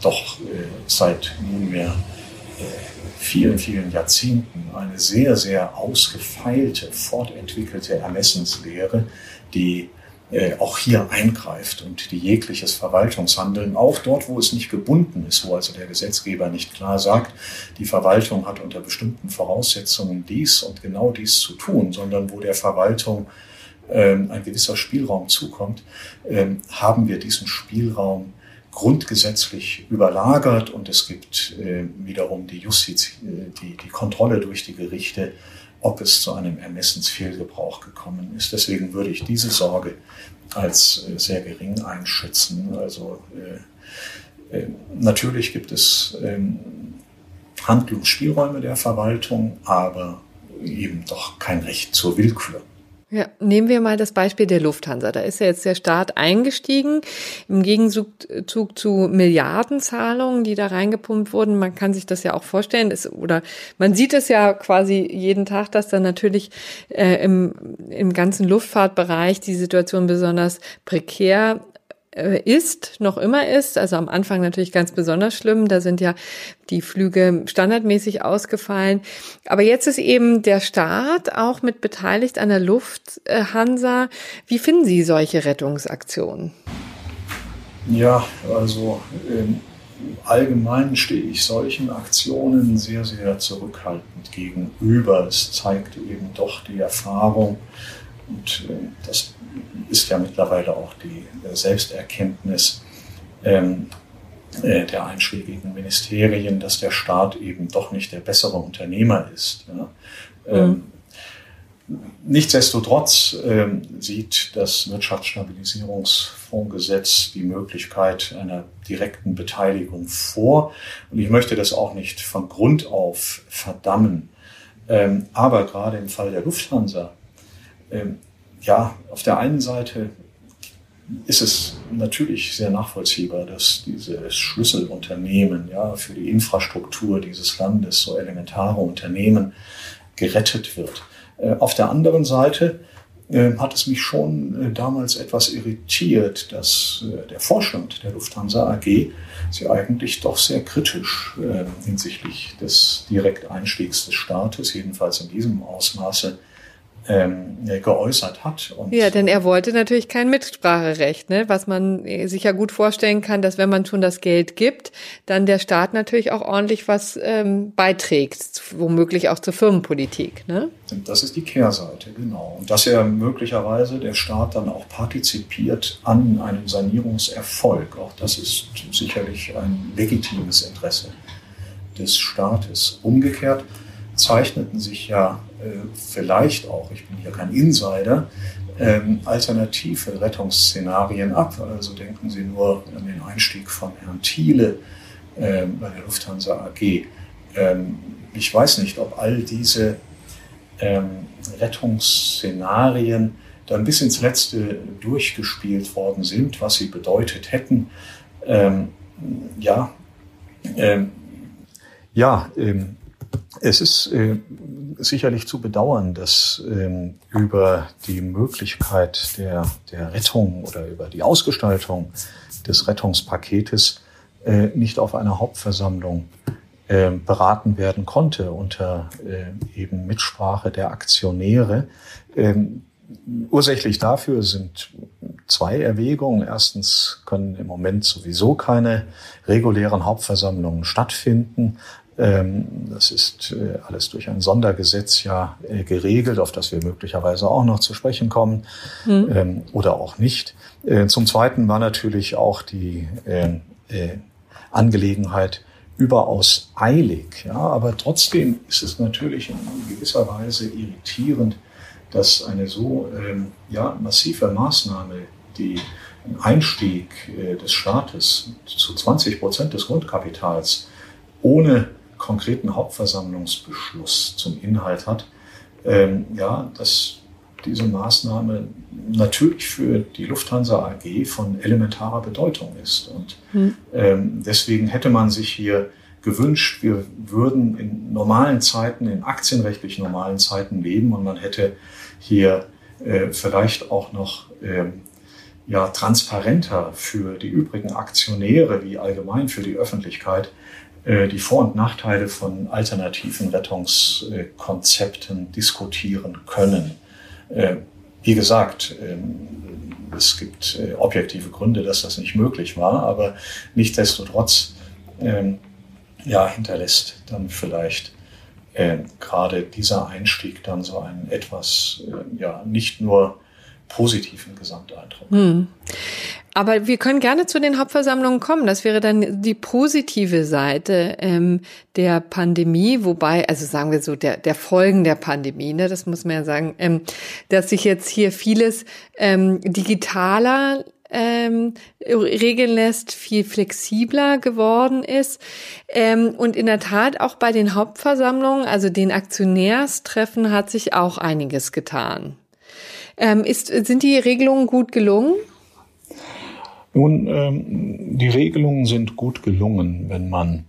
[0.02, 1.94] doch äh, seit nunmehr
[2.58, 2.62] äh,
[3.18, 9.04] vielen, vielen Jahrzehnten eine sehr, sehr ausgefeilte, fortentwickelte Ermessenslehre,
[9.52, 9.90] die
[10.30, 15.46] äh, auch hier eingreift und die jegliches Verwaltungshandeln, auch dort, wo es nicht gebunden ist,
[15.46, 17.32] wo also der Gesetzgeber nicht klar sagt,
[17.78, 22.54] die Verwaltung hat unter bestimmten Voraussetzungen dies und genau dies zu tun, sondern wo der
[22.54, 23.26] Verwaltung
[23.90, 25.82] ähm, ein gewisser Spielraum zukommt,
[26.28, 28.32] ähm, haben wir diesen Spielraum
[28.70, 34.74] grundgesetzlich überlagert und es gibt äh, wiederum die Justiz, äh, die, die Kontrolle durch die
[34.74, 35.32] Gerichte,
[35.80, 38.52] ob es zu einem Ermessensfehlgebrauch gekommen ist.
[38.52, 39.94] Deswegen würde ich diese Sorge
[40.54, 42.76] als äh, sehr gering einschätzen.
[42.76, 43.22] Also
[44.50, 46.58] äh, äh, natürlich gibt es ähm,
[47.62, 50.20] Handlungsspielräume der Verwaltung, aber
[50.62, 52.62] eben doch kein Recht zur Willkür.
[53.12, 55.10] Ja, nehmen wir mal das Beispiel der Lufthansa.
[55.10, 57.00] Da ist ja jetzt der Staat eingestiegen
[57.48, 58.08] im Gegenzug
[58.46, 61.58] zu Milliardenzahlungen, die da reingepumpt wurden.
[61.58, 63.42] Man kann sich das ja auch vorstellen, ist, oder
[63.78, 66.50] man sieht es ja quasi jeden Tag, dass dann natürlich
[66.88, 67.52] äh, im,
[67.88, 71.69] im ganzen Luftfahrtbereich die Situation besonders prekär äh,
[72.12, 73.78] ist, noch immer ist.
[73.78, 75.68] Also am Anfang natürlich ganz besonders schlimm.
[75.68, 76.14] Da sind ja
[76.68, 79.00] die Flüge standardmäßig ausgefallen.
[79.46, 84.08] Aber jetzt ist eben der Staat auch mit beteiligt an der Lufthansa.
[84.46, 86.52] Wie finden Sie solche Rettungsaktionen?
[87.88, 89.60] Ja, also im
[90.24, 95.26] Allgemeinen stehe ich solchen Aktionen sehr, sehr zurückhaltend gegenüber.
[95.26, 97.58] Es zeigt eben doch die Erfahrung
[98.30, 99.34] und äh, das
[99.88, 102.82] ist ja mittlerweile auch die Selbsterkenntnis
[103.44, 103.86] ähm,
[104.62, 109.66] äh, der einschlägigen Ministerien, dass der Staat eben doch nicht der bessere Unternehmer ist.
[110.46, 110.84] Ähm, mhm.
[112.24, 120.72] Nichtsdestotrotz ähm, sieht das Wirtschaftsstabilisierungsfondsgesetz die Möglichkeit einer direkten Beteiligung vor.
[121.10, 124.28] Und ich möchte das auch nicht von Grund auf verdammen.
[125.32, 127.12] Aber gerade im Fall der Lufthansa
[128.62, 130.10] ja, auf der einen Seite
[131.26, 138.16] ist es natürlich sehr nachvollziehbar, dass dieses Schlüsselunternehmen ja, für die Infrastruktur dieses Landes, so
[138.16, 139.52] elementare Unternehmen,
[140.16, 141.02] gerettet wird.
[141.38, 142.80] Äh, auf der anderen Seite
[143.30, 148.68] äh, hat es mich schon äh, damals etwas irritiert, dass äh, der Vorstand der Lufthansa
[148.68, 149.12] AG
[149.50, 151.36] sie eigentlich doch sehr kritisch
[151.84, 156.38] hinsichtlich des Direkteinstiegs des Staates, jedenfalls in diesem Ausmaße,
[157.10, 158.72] ähm, geäußert hat.
[158.76, 161.48] Und ja, denn er wollte natürlich kein Mitspracherecht, ne?
[161.48, 164.92] was man sich ja gut vorstellen kann, dass wenn man schon das Geld gibt,
[165.26, 170.46] dann der Staat natürlich auch ordentlich was ähm, beiträgt, womöglich auch zur Firmenpolitik.
[170.46, 170.68] Ne?
[171.04, 172.56] Das ist die Kehrseite, genau.
[172.60, 178.68] Und dass ja möglicherweise der Staat dann auch partizipiert an einem Sanierungserfolg, auch das ist
[178.92, 181.08] sicherlich ein legitimes Interesse
[181.98, 183.00] des Staates.
[183.02, 183.64] Umgekehrt
[184.14, 185.49] zeichneten sich ja äh,
[185.94, 188.28] vielleicht auch, ich bin hier kein Insider,
[188.78, 191.54] ähm, alternative Rettungsszenarien ab.
[191.60, 194.78] Also denken Sie nur an den Einstieg von Herrn Thiele
[195.36, 197.04] äh, bei der Lufthansa AG.
[197.56, 197.98] Ähm,
[198.32, 199.96] ich weiß nicht, ob all diese
[200.80, 201.26] ähm,
[201.58, 203.34] Rettungsszenarien
[203.66, 207.90] dann bis ins Letzte durchgespielt worden sind, was sie bedeutet hätten.
[208.44, 208.88] Ähm,
[209.58, 209.92] ja,
[210.76, 211.10] ähm,
[212.14, 212.96] ja, ähm,
[213.60, 214.38] es ist äh,
[214.98, 222.12] sicherlich zu bedauern, dass ähm, über die Möglichkeit der, der Rettung oder über die Ausgestaltung
[222.66, 224.00] des Rettungspaketes
[224.44, 226.28] äh, nicht auf einer Hauptversammlung
[226.88, 231.88] äh, beraten werden konnte unter äh, eben Mitsprache der Aktionäre.
[232.36, 232.82] Ähm,
[233.50, 234.90] ursächlich dafür sind
[235.46, 236.46] zwei Erwägungen.
[236.46, 239.06] Erstens können im Moment sowieso keine
[239.46, 241.78] regulären Hauptversammlungen stattfinden.
[242.18, 247.48] Ähm, das ist äh, alles durch ein Sondergesetz ja äh, geregelt, auf das wir möglicherweise
[247.48, 248.66] auch noch zu sprechen kommen
[249.06, 249.62] mhm.
[249.72, 250.54] oder auch nicht.
[250.84, 253.08] Äh, zum Zweiten war natürlich auch die
[254.70, 255.64] Angelegenheit
[255.96, 257.44] überaus eilig.
[257.44, 259.56] Ja, aber trotzdem ist es natürlich in
[259.88, 261.56] gewisser Weise irritierend,
[262.12, 263.08] dass eine so
[263.68, 265.22] ja, massive Maßnahme,
[265.58, 265.80] die
[266.40, 267.08] Einstieg
[267.60, 270.86] des Staates zu 20 Prozent des Grundkapitals
[271.42, 271.88] ohne
[272.20, 275.26] konkreten Hauptversammlungsbeschluss zum Inhalt hat,
[275.84, 277.20] ähm, ja, dass
[277.64, 278.68] diese Maßnahme
[279.12, 283.08] natürlich für die Lufthansa AG von elementarer Bedeutung ist.
[283.08, 283.74] Und hm.
[283.92, 285.90] ähm, deswegen hätte man sich hier
[286.22, 291.72] gewünscht, wir würden in normalen Zeiten, in aktienrechtlich normalen Zeiten leben und man hätte
[292.18, 292.66] hier
[293.02, 295.00] äh, vielleicht auch noch ähm,
[295.66, 300.52] ja, transparenter für die übrigen Aktionäre wie allgemein für die Öffentlichkeit
[301.06, 306.96] die Vor- und Nachteile von alternativen Rettungskonzepten diskutieren können.
[307.48, 307.76] Äh,
[308.22, 309.48] wie gesagt, ähm,
[310.16, 313.34] es gibt äh, objektive Gründe, dass das nicht möglich war, aber
[313.74, 314.74] nichtsdestotrotz
[315.20, 315.58] ähm,
[316.24, 318.12] ja, hinterlässt dann vielleicht
[319.18, 322.04] gerade dieser Einstieg dann so einen etwas,
[322.38, 323.40] ja, nicht nur
[323.90, 325.30] positiven Gesamteindruck.
[325.30, 325.66] Hm.
[326.54, 328.66] Aber wir können gerne zu den Hauptversammlungen kommen.
[328.66, 331.60] Das wäre dann die positive Seite ähm,
[331.96, 336.24] der Pandemie, wobei, also sagen wir so, der, der Folgen der Pandemie, ne, das muss
[336.24, 337.02] man ja sagen, ähm,
[337.50, 338.84] dass sich jetzt hier vieles
[339.16, 341.74] ähm, digitaler ähm,
[342.06, 345.40] regeln lässt, viel flexibler geworden ist.
[345.88, 351.18] Ähm, und in der Tat auch bei den Hauptversammlungen, also den Aktionärstreffen, hat sich auch
[351.18, 352.36] einiges getan.
[353.20, 355.34] Ähm, ist, sind die Regelungen gut gelungen?
[356.94, 360.64] Nun, ähm, die Regelungen sind gut gelungen, wenn man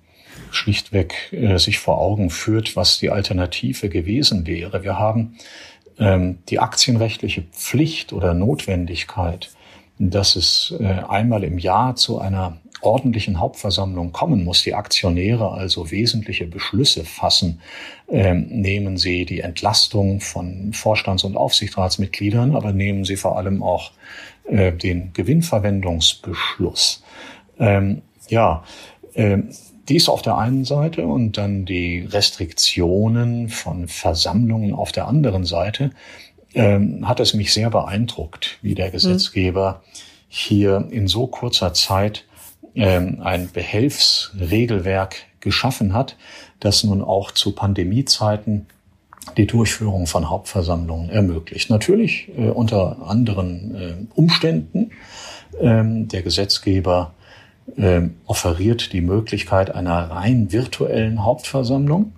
[0.52, 4.84] schlichtweg äh, sich vor Augen führt, was die Alternative gewesen wäre.
[4.84, 5.38] Wir haben
[5.98, 9.50] ähm, die aktienrechtliche Pflicht oder Notwendigkeit,
[9.98, 15.92] dass es äh, einmal im Jahr zu einer ordentlichen Hauptversammlung kommen muss, die Aktionäre also
[15.92, 17.62] wesentliche Beschlüsse fassen,
[18.10, 23.92] ähm, nehmen sie die Entlastung von Vorstands- und Aufsichtsratsmitgliedern, aber nehmen sie vor allem auch
[24.48, 27.04] äh, den Gewinnverwendungsbeschluss.
[27.60, 28.64] Ähm, ja,
[29.14, 29.38] äh,
[29.90, 35.92] dies auf der einen Seite und dann die Restriktionen von Versammlungen auf der anderen Seite,
[36.54, 38.92] ähm, hat es mich sehr beeindruckt, wie der mhm.
[38.94, 39.84] Gesetzgeber
[40.28, 42.26] hier in so kurzer Zeit
[42.76, 46.16] ähm, ein Behelfsregelwerk geschaffen hat,
[46.60, 48.68] das nun auch zu Pandemiezeiten
[49.38, 51.70] die Durchführung von Hauptversammlungen ermöglicht.
[51.70, 54.92] Natürlich äh, unter anderen äh, Umständen.
[55.60, 57.14] Ähm, der Gesetzgeber
[57.78, 62.14] äh, offeriert die Möglichkeit einer rein virtuellen Hauptversammlung.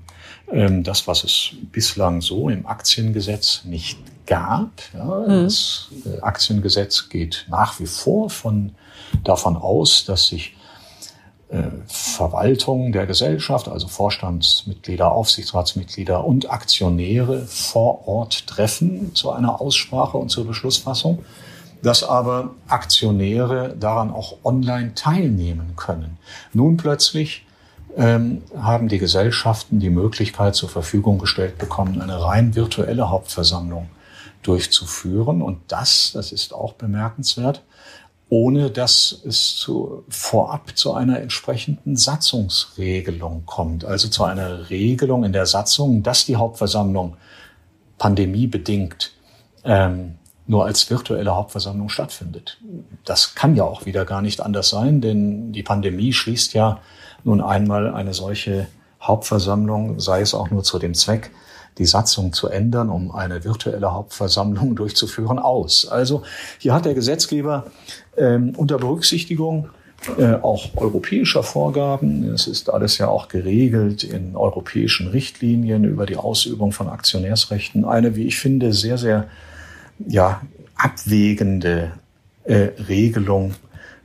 [0.51, 4.69] Ähm, das, was es bislang so im Aktiengesetz nicht gab.
[4.93, 5.43] Ja, mhm.
[5.43, 8.75] Das äh, Aktiengesetz geht nach wie vor von,
[9.23, 10.55] davon aus, dass sich
[11.49, 20.17] äh, Verwaltung der Gesellschaft, also Vorstandsmitglieder, Aufsichtsratsmitglieder und Aktionäre vor Ort treffen zu einer Aussprache
[20.17, 21.24] und zur Beschlussfassung,
[21.84, 26.17] dass aber Aktionäre daran auch online teilnehmen können.
[26.53, 27.45] Nun plötzlich
[27.97, 33.89] ähm, haben die Gesellschaften die Möglichkeit zur Verfügung gestellt bekommen, eine rein virtuelle Hauptversammlung
[34.43, 35.41] durchzuführen.
[35.41, 37.63] Und das, das ist auch bemerkenswert,
[38.29, 43.85] ohne dass es zu, vorab zu einer entsprechenden Satzungsregelung kommt.
[43.85, 47.17] Also zu einer Regelung in der Satzung, dass die Hauptversammlung
[47.97, 49.11] pandemiebedingt
[49.63, 50.15] ähm,
[50.45, 52.59] nur als virtuelle Hauptversammlung stattfindet.
[53.05, 56.79] Das kann ja auch wieder gar nicht anders sein, denn die Pandemie schließt ja
[57.23, 58.67] nun einmal eine solche
[59.01, 61.31] Hauptversammlung, sei es auch nur zu dem Zweck,
[61.78, 65.88] die Satzung zu ändern, um eine virtuelle Hauptversammlung durchzuführen, aus.
[65.88, 66.24] Also
[66.59, 67.65] hier hat der Gesetzgeber
[68.17, 69.69] ähm, unter Berücksichtigung
[70.17, 72.34] äh, auch europäischer Vorgaben.
[72.34, 77.86] Es ist alles ja auch geregelt in europäischen Richtlinien über die Ausübung von Aktionärsrechten.
[77.86, 79.28] Eine, wie ich finde, sehr, sehr
[80.05, 80.41] ja,
[80.76, 81.91] abwägende
[82.43, 83.53] äh, Regelung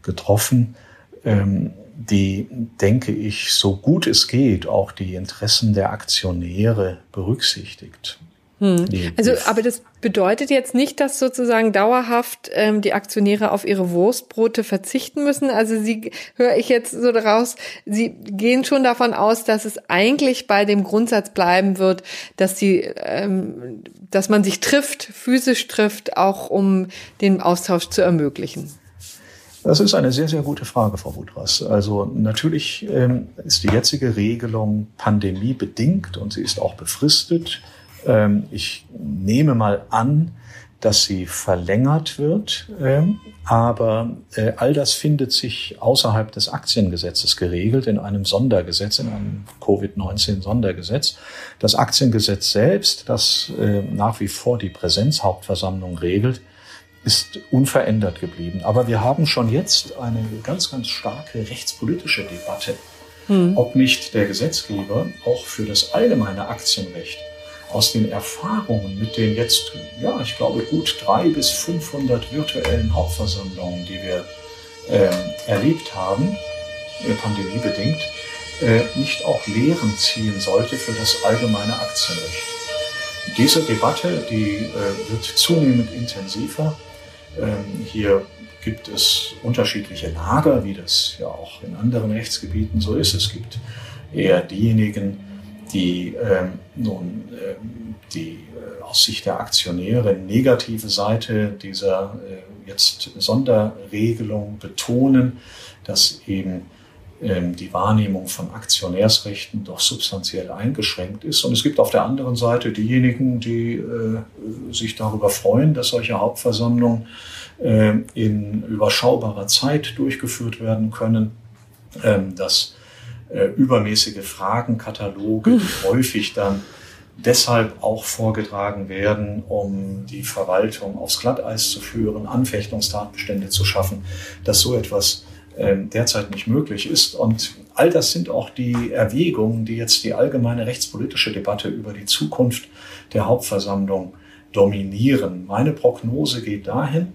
[0.02, 0.76] getroffen.
[1.24, 2.46] Ähm, die,
[2.80, 8.20] denke ich, so gut es geht, auch die Interessen der Aktionäre berücksichtigt.
[8.60, 8.86] Hm.
[9.16, 14.64] Also, aber das bedeutet jetzt nicht, dass sozusagen dauerhaft ähm, die Aktionäre auf ihre Wurstbrote
[14.64, 15.50] verzichten müssen.
[15.50, 20.46] Also Sie höre ich jetzt so daraus, Sie gehen schon davon aus, dass es eigentlich
[20.46, 22.02] bei dem Grundsatz bleiben wird,
[22.36, 26.88] dass die, ähm, dass man sich trifft, physisch trifft, auch um
[27.20, 28.70] den Austausch zu ermöglichen.
[29.64, 31.62] Das ist eine sehr, sehr gute Frage, Frau Budras.
[31.62, 37.60] Also natürlich ähm, ist die jetzige Regelung pandemiebedingt und sie ist auch befristet.
[38.06, 40.32] Ähm, ich nehme mal an,
[40.80, 47.88] dass sie verlängert wird, ähm, aber äh, all das findet sich außerhalb des Aktiengesetzes geregelt
[47.88, 51.16] in einem Sondergesetz, in einem Covid-19-Sondergesetz.
[51.58, 56.42] Das Aktiengesetz selbst, das äh, nach wie vor die Präsenzhauptversammlung regelt,
[57.04, 58.62] ist unverändert geblieben.
[58.64, 62.74] Aber wir haben schon jetzt eine ganz, ganz starke rechtspolitische Debatte,
[63.26, 63.56] hm.
[63.56, 67.18] ob nicht der Gesetzgeber auch für das allgemeine Aktienrecht
[67.70, 73.84] aus den Erfahrungen mit den jetzt, ja, ich glaube, gut drei bis 500 virtuellen Hauptversammlungen,
[73.84, 74.24] die wir
[74.88, 75.10] äh,
[75.46, 76.36] erlebt haben,
[77.06, 78.00] äh, pandemiebedingt,
[78.62, 82.42] äh, nicht auch Lehren ziehen sollte für das allgemeine Aktienrecht.
[83.36, 86.74] Diese Debatte, die äh, wird zunehmend intensiver
[87.84, 88.26] hier
[88.64, 93.14] gibt es unterschiedliche Lager, wie das ja auch in anderen Rechtsgebieten so ist.
[93.14, 93.58] Es gibt
[94.12, 95.18] eher diejenigen,
[95.72, 103.10] die ähm, nun ähm, die äh, aus Sicht der Aktionäre negative Seite dieser äh, jetzt
[103.18, 105.38] Sonderregelung betonen,
[105.84, 106.62] dass eben ähm,
[107.20, 111.42] die Wahrnehmung von Aktionärsrechten doch substanziell eingeschränkt ist.
[111.44, 114.18] Und es gibt auf der anderen Seite diejenigen, die äh,
[114.70, 117.08] sich darüber freuen, dass solche Hauptversammlungen
[117.58, 121.32] äh, in überschaubarer Zeit durchgeführt werden können,
[122.04, 122.76] ähm, dass
[123.30, 126.62] äh, übermäßige Fragenkataloge, die häufig dann
[127.16, 134.04] deshalb auch vorgetragen werden, um die Verwaltung aufs Glatteis zu führen, Anfechtungstatbestände zu schaffen,
[134.44, 135.27] dass so etwas ähm,
[135.58, 137.14] derzeit nicht möglich ist.
[137.14, 142.04] Und all das sind auch die Erwägungen, die jetzt die allgemeine rechtspolitische Debatte über die
[142.04, 142.68] Zukunft
[143.12, 144.14] der Hauptversammlung
[144.52, 145.46] dominieren.
[145.46, 147.12] Meine Prognose geht dahin,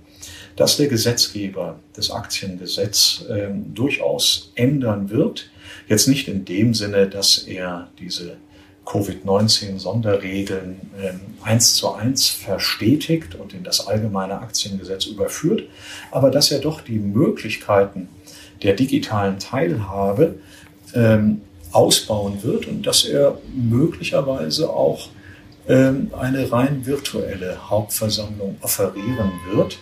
[0.56, 5.50] dass der Gesetzgeber das Aktiengesetz äh, durchaus ändern wird.
[5.88, 8.38] Jetzt nicht in dem Sinne, dass er diese
[8.86, 11.14] Covid-19-Sonderregeln äh,
[11.44, 15.64] eins zu eins verstetigt und in das allgemeine Aktiengesetz überführt,
[16.12, 18.10] aber dass er doch die Möglichkeiten
[18.62, 20.36] der digitalen Teilhabe
[20.93, 21.41] ähm,
[21.72, 25.10] ausbauen wird und dass er möglicherweise auch
[25.68, 29.80] ähm, eine rein virtuelle Hauptversammlung offerieren wird.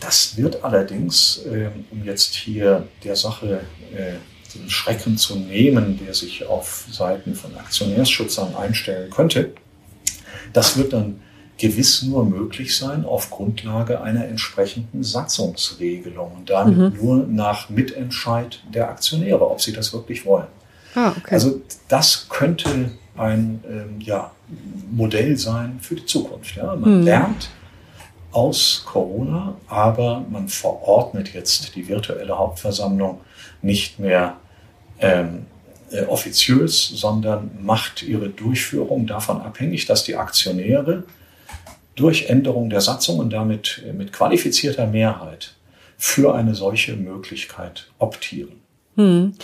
[0.00, 3.60] Das wird allerdings, ähm, um jetzt hier der Sache
[3.94, 4.14] äh,
[4.54, 9.52] den Schrecken zu nehmen, der sich auf Seiten von Aktionärsschützern einstellen könnte,
[10.52, 11.20] das wird dann
[11.58, 16.98] gewiss nur möglich sein auf Grundlage einer entsprechenden Satzungsregelung und damit mhm.
[17.02, 20.46] nur nach Mitentscheid der Aktionäre, ob sie das wirklich wollen.
[20.94, 21.34] Ah, okay.
[21.34, 24.30] Also das könnte ein ähm, ja,
[24.90, 26.56] Modell sein für die Zukunft.
[26.56, 26.76] Ja?
[26.76, 27.04] Man mhm.
[27.04, 27.50] lernt
[28.30, 33.20] aus Corona, aber man verordnet jetzt die virtuelle Hauptversammlung
[33.62, 34.36] nicht mehr
[35.00, 35.46] ähm,
[35.90, 41.04] äh, offiziös, sondern macht ihre Durchführung davon abhängig, dass die Aktionäre
[41.98, 45.54] durch Änderung der Satzung und damit äh, mit qualifizierter Mehrheit
[45.96, 48.60] für eine solche Möglichkeit optieren.
[48.96, 49.34] Hm.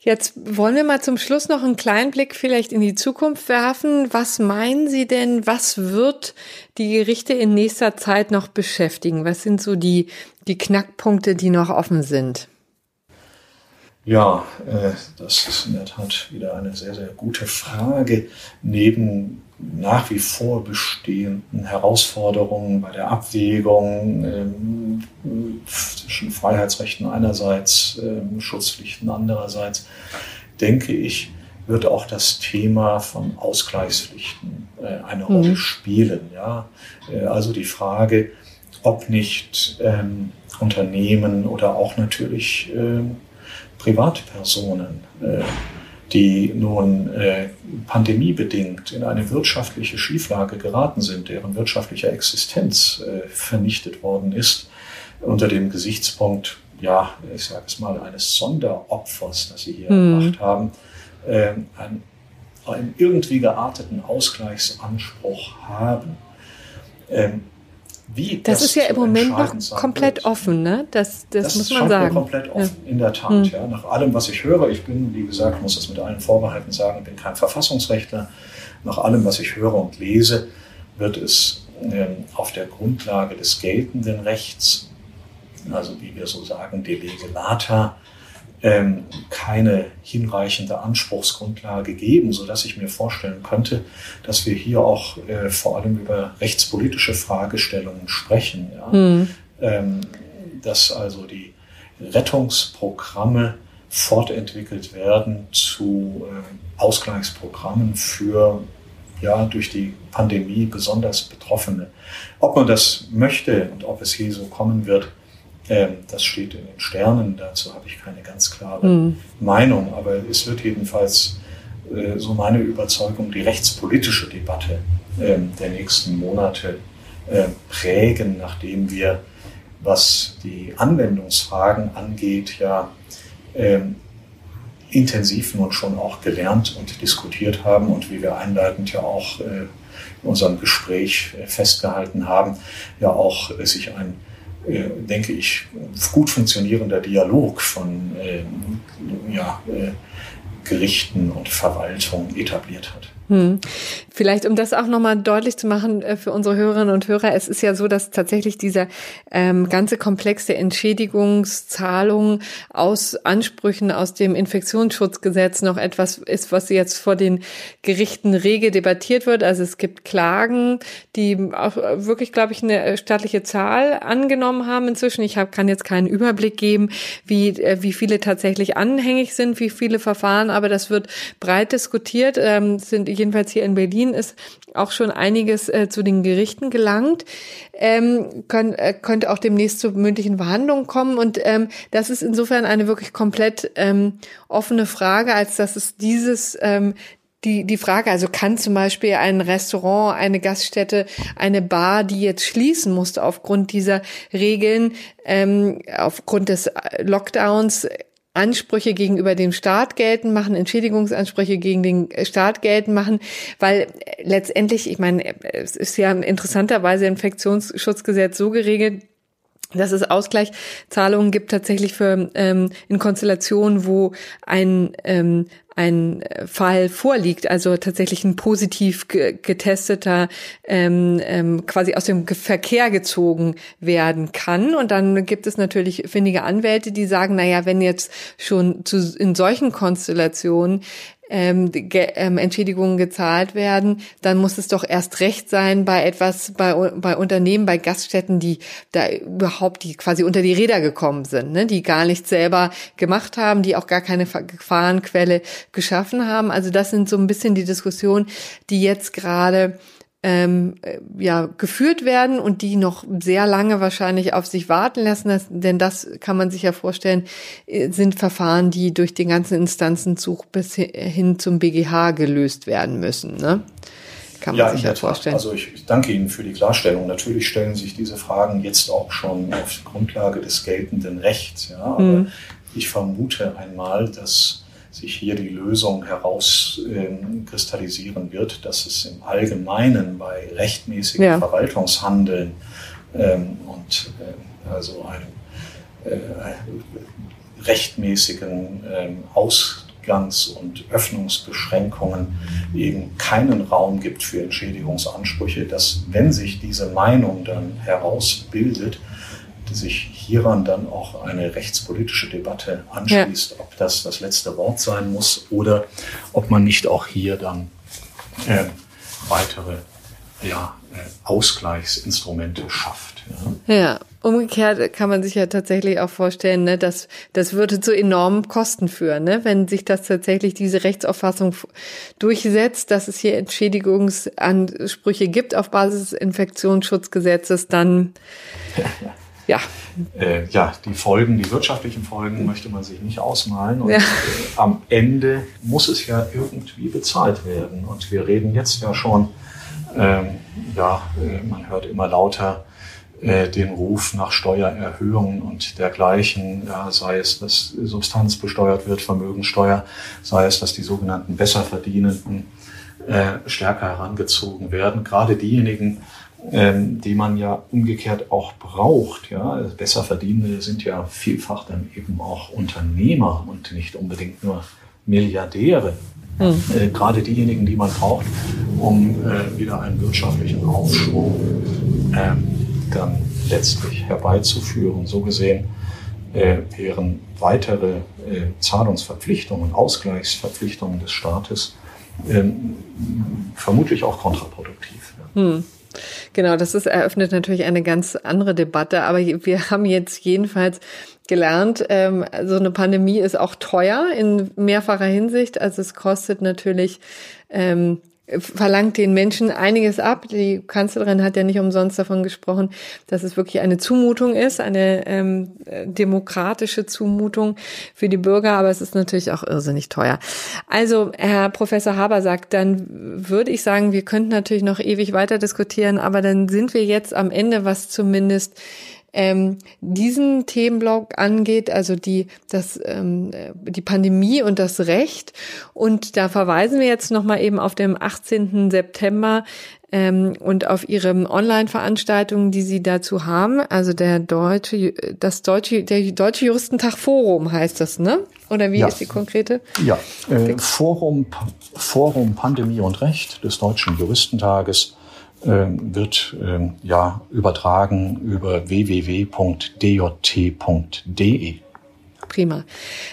[0.00, 4.12] Jetzt wollen wir mal zum Schluss noch einen kleinen Blick vielleicht in die Zukunft werfen.
[4.12, 6.34] Was meinen Sie denn, was wird
[6.76, 9.24] die Gerichte in nächster Zeit noch beschäftigen?
[9.24, 10.08] Was sind so die,
[10.46, 12.48] die Knackpunkte, die noch offen sind?
[14.04, 18.28] Ja, äh, das ist in der Tat wieder eine sehr, sehr gute Frage.
[18.62, 29.08] Neben nach wie vor bestehenden Herausforderungen bei der Abwägung ähm, zwischen Freiheitsrechten einerseits, ähm, Schutzpflichten
[29.08, 29.86] andererseits,
[30.60, 31.30] denke ich,
[31.66, 35.56] wird auch das Thema von Ausgleichspflichten äh, eine Rolle mhm.
[35.56, 36.30] spielen.
[36.34, 36.68] Ja?
[37.12, 38.30] Äh, also die Frage,
[38.82, 43.16] ob nicht ähm, Unternehmen oder auch natürlich ähm,
[43.78, 45.42] Privatpersonen, äh,
[46.14, 47.48] die nun äh,
[47.86, 54.70] pandemiebedingt in eine wirtschaftliche Schieflage geraten sind, deren wirtschaftliche Existenz äh, vernichtet worden ist,
[55.20, 60.20] unter dem Gesichtspunkt, ja, ich sage es mal, eines Sonderopfers, das sie hier mhm.
[60.20, 60.70] gemacht haben,
[61.26, 62.02] einen,
[62.66, 66.18] einen irgendwie gearteten Ausgleichsanspruch haben.
[67.08, 67.44] Ähm,
[68.08, 70.86] wie das, das ist ja im Moment noch komplett offen, ne?
[70.90, 72.14] Das, das, das muss man sagen.
[72.14, 72.90] komplett offen, ja.
[72.90, 73.30] in der Tat.
[73.30, 73.44] Hm.
[73.44, 73.66] Ja.
[73.66, 76.98] Nach allem, was ich höre, ich bin, wie gesagt, muss das mit allen Vorbehalten sagen,
[76.98, 78.28] ich bin kein Verfassungsrechtler.
[78.84, 80.48] Nach allem, was ich höre und lese,
[80.98, 84.90] wird es ähm, auf der Grundlage des geltenden Rechts,
[85.72, 87.96] also wie wir so sagen, de lege lata,
[88.64, 93.84] ähm, keine hinreichende Anspruchsgrundlage geben, so dass ich mir vorstellen könnte,
[94.22, 98.72] dass wir hier auch äh, vor allem über rechtspolitische Fragestellungen sprechen.
[98.74, 98.88] Ja?
[98.88, 99.28] Mhm.
[99.60, 100.00] Ähm,
[100.62, 101.52] dass also die
[102.00, 103.56] Rettungsprogramme
[103.90, 108.62] fortentwickelt werden zu äh, Ausgleichsprogrammen für
[109.20, 111.88] ja, durch die Pandemie besonders Betroffene.
[112.40, 115.08] Ob man das möchte und ob es je so kommen wird,
[115.66, 119.16] das steht in den Sternen, dazu habe ich keine ganz klare mhm.
[119.40, 121.38] Meinung, aber es wird jedenfalls,
[121.90, 124.80] äh, so meine Überzeugung, die rechtspolitische Debatte
[125.20, 126.78] ähm, der nächsten Monate
[127.30, 129.20] äh, prägen, nachdem wir,
[129.80, 132.90] was die Anwendungsfragen angeht, ja
[133.54, 133.96] ähm,
[134.90, 139.62] intensiv nun schon auch gelernt und diskutiert haben und wie wir einleitend ja auch äh,
[139.62, 139.68] in
[140.22, 142.56] unserem Gespräch festgehalten haben,
[143.00, 144.14] ja auch sich ein
[144.66, 145.66] denke ich,
[146.12, 148.44] gut funktionierender Dialog von äh,
[149.32, 149.92] ja, äh,
[150.64, 153.10] Gerichten und Verwaltung etabliert hat.
[153.28, 153.58] Hm.
[154.12, 157.48] Vielleicht, um das auch nochmal deutlich zu machen äh, für unsere Hörerinnen und Hörer, es
[157.48, 158.86] ist ja so, dass tatsächlich dieser
[159.30, 166.98] ähm, ganze Komplex der Entschädigungszahlungen aus Ansprüchen aus dem Infektionsschutzgesetz noch etwas ist, was jetzt
[166.98, 167.40] vor den
[167.80, 169.42] Gerichten rege debattiert wird.
[169.42, 170.80] Also es gibt Klagen,
[171.16, 175.22] die auch wirklich, glaube ich, eine staatliche Zahl angenommen haben inzwischen.
[175.22, 176.90] Ich hab, kann jetzt keinen Überblick geben,
[177.24, 181.06] wie, äh, wie viele tatsächlich anhängig sind, wie viele Verfahren, aber das wird
[181.40, 182.36] breit diskutiert.
[182.38, 184.36] Ähm, sind jedenfalls hier in Berlin ist
[184.74, 187.24] auch schon einiges äh, zu den Gerichten gelangt.
[187.72, 191.18] Ähm, können, äh, könnte auch demnächst zu mündlichen Verhandlungen kommen.
[191.18, 196.58] Und ähm, das ist insofern eine wirklich komplett ähm, offene Frage, als dass es dieses
[196.60, 196.94] ähm,
[197.44, 201.06] die, die Frage, also kann zum Beispiel ein Restaurant, eine Gaststätte,
[201.36, 204.02] eine Bar, die jetzt schließen musste aufgrund dieser
[204.32, 204.92] Regeln,
[205.24, 207.86] ähm, aufgrund des Lockdowns,
[208.34, 213.20] Ansprüche gegenüber dem Staat geltend machen, Entschädigungsansprüche gegen den Staat geltend machen,
[213.60, 213.86] weil
[214.22, 219.04] letztendlich, ich meine, es ist ja interessanterweise Infektionsschutzgesetz so geregelt,
[219.74, 224.12] dass es Ausgleichszahlungen gibt tatsächlich für ähm, in Konstellationen, wo
[224.46, 225.46] ein ähm,
[225.76, 230.28] ein Fall vorliegt, also tatsächlich ein positiv getesteter
[230.64, 234.74] ähm, ähm, quasi aus dem Verkehr gezogen werden kann.
[234.74, 239.16] Und dann gibt es natürlich findige Anwälte, die sagen, na ja, wenn jetzt schon zu,
[239.18, 240.82] in solchen Konstellationen
[241.34, 246.72] ähm, ähm, Entschädigungen gezahlt werden, dann muss es doch erst recht sein bei etwas, bei,
[246.74, 248.60] bei Unternehmen, bei Gaststätten, die
[248.92, 251.66] da überhaupt, die quasi unter die Räder gekommen sind, ne?
[251.66, 256.52] die gar nichts selber gemacht haben, die auch gar keine Gefahrenquelle geschaffen haben.
[256.52, 258.26] Also das sind so ein bisschen die Diskussionen,
[258.70, 259.80] die jetzt gerade
[260.24, 260.76] ähm,
[261.18, 265.78] ja geführt werden und die noch sehr lange wahrscheinlich auf sich warten lassen, das, denn
[265.78, 267.24] das kann man sich ja vorstellen,
[267.66, 273.36] äh, sind Verfahren, die durch den ganzen Instanzenzug bis hin zum BGH gelöst werden müssen.
[273.36, 273.60] Ne?
[274.40, 275.34] Kann man ja, sich ja vorstellen.
[275.34, 277.06] Also ich, danke Ihnen für die Klarstellung.
[277.06, 281.68] Natürlich stellen sich diese Fragen jetzt auch schon auf Grundlage des geltenden Rechts.
[281.68, 282.28] Ja, aber mhm.
[282.74, 284.63] ich vermute einmal, dass
[284.94, 291.36] sich hier die Lösung herauskristallisieren äh, wird, dass es im Allgemeinen bei rechtmäßigem ja.
[291.38, 292.52] Verwaltungshandeln
[293.14, 294.34] ähm, und äh,
[294.70, 295.26] also einem
[296.04, 296.20] äh,
[297.64, 302.38] rechtmäßigen ähm, Ausgangs- und Öffnungsbeschränkungen
[302.72, 309.00] eben keinen Raum gibt für Entschädigungsansprüche, dass wenn sich diese Meinung dann herausbildet,
[309.72, 313.56] sich hieran dann auch eine rechtspolitische Debatte anschließt, ja.
[313.60, 315.86] ob das das letzte Wort sein muss oder
[316.32, 317.70] ob man nicht auch hier dann
[318.46, 318.64] äh,
[319.28, 319.76] weitere
[320.42, 323.24] ja, äh, Ausgleichsinstrumente schafft.
[323.66, 323.74] Ja.
[323.74, 324.00] ja.
[324.20, 328.88] umgekehrt kann man sich ja tatsächlich auch vorstellen, ne, dass das würde zu enormen Kosten
[328.88, 331.54] führen, ne, wenn sich das tatsächlich diese Rechtsauffassung
[332.18, 338.12] durchsetzt, dass es hier Entschädigungsansprüche gibt auf Basis des Infektionsschutzgesetzes, dann
[338.76, 338.84] ja.
[340.18, 343.82] Äh, ja, die Folgen, die wirtschaftlichen Folgen möchte man sich nicht ausmalen.
[343.82, 343.98] Und ja.
[343.98, 344.00] äh,
[344.56, 347.84] am Ende muss es ja irgendwie bezahlt werden.
[347.84, 349.28] Und wir reden jetzt ja schon,
[349.96, 350.36] ähm,
[350.74, 352.64] ja, äh, man hört immer lauter
[353.20, 359.84] äh, den Ruf nach Steuererhöhungen und dergleichen, ja, sei es, dass Substanz besteuert wird, Vermögensteuer,
[360.22, 362.46] sei es, dass die sogenannten Besserverdienenden
[363.44, 365.04] stärker herangezogen werden.
[365.04, 366.00] Gerade diejenigen,
[366.50, 369.30] ähm, die man ja umgekehrt auch braucht.
[369.30, 374.64] Ja, also besser verdienende sind ja vielfach dann eben auch Unternehmer und nicht unbedingt nur
[375.06, 375.94] Milliardäre.
[376.38, 376.62] Mhm.
[376.76, 378.26] Äh, gerade diejenigen, die man braucht,
[378.78, 381.34] um äh, wieder einen wirtschaftlichen Aufschwung
[382.12, 382.32] äh,
[382.92, 383.18] dann
[383.48, 385.06] letztlich herbeizuführen.
[385.06, 385.66] So gesehen
[386.32, 391.74] äh, wären weitere äh, Zahlungsverpflichtungen, Ausgleichsverpflichtungen des Staates
[392.28, 392.76] ähm,
[393.54, 395.14] vermutlich auch kontraproduktiv.
[395.34, 395.64] Mhm.
[396.32, 400.80] Genau, das ist eröffnet natürlich eine ganz andere Debatte, aber wir haben jetzt jedenfalls
[401.28, 405.60] gelernt, ähm, so eine Pandemie ist auch teuer in mehrfacher Hinsicht.
[405.60, 407.00] Also es kostet natürlich
[407.48, 410.28] ähm, verlangt den Menschen einiges ab.
[410.28, 412.70] Die Kanzlerin hat ja nicht umsonst davon gesprochen,
[413.06, 415.52] dass es wirklich eine Zumutung ist, eine ähm,
[415.84, 417.56] demokratische Zumutung
[417.94, 420.18] für die Bürger, aber es ist natürlich auch irrsinnig teuer.
[420.68, 425.38] Also, Herr Professor Haber sagt, dann würde ich sagen, wir könnten natürlich noch ewig weiter
[425.38, 428.58] diskutieren, aber dann sind wir jetzt am Ende, was zumindest
[429.14, 435.32] ähm, diesen Themenblock angeht, also die, das, ähm, die Pandemie und das Recht.
[435.72, 438.70] Und da verweisen wir jetzt nochmal eben auf dem 18.
[438.70, 439.44] September
[439.92, 443.60] ähm, und auf ihre Online-Veranstaltungen, die sie dazu haben.
[443.60, 448.18] Also der deutsche, das deutsche, der deutsche Juristentag Forum heißt das, ne?
[448.50, 448.88] Oder wie ja.
[448.88, 449.60] ist die konkrete?
[449.84, 449.98] Ja,
[450.28, 451.26] äh, Forum,
[451.74, 454.96] Forum Pandemie und Recht des Deutschen Juristentages
[455.46, 459.24] wird ähm, ja übertragen über www.djt.de.
[462.34, 462.64] Prima.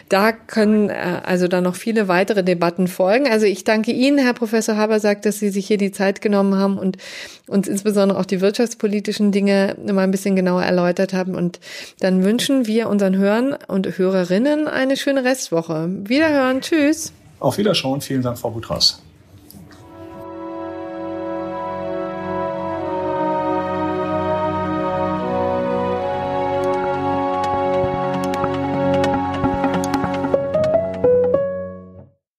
[0.10, 3.28] Da können äh, also dann noch viele weitere Debatten folgen.
[3.28, 6.80] Also ich danke Ihnen, Herr Professor Habersack, dass Sie sich hier die Zeit genommen haben
[6.80, 6.98] und
[7.48, 11.36] uns insbesondere auch die wirtschaftspolitischen Dinge mal ein bisschen genauer erläutert haben.
[11.36, 11.60] Und
[12.00, 15.88] dann wünschen wir unseren Hörern und Hörerinnen eine schöne Restwoche.
[15.90, 16.62] Wiederhören.
[16.62, 17.14] Tschüss.
[17.40, 18.02] Auf Wiederschauen.
[18.02, 19.02] Vielen Dank, Frau Butras.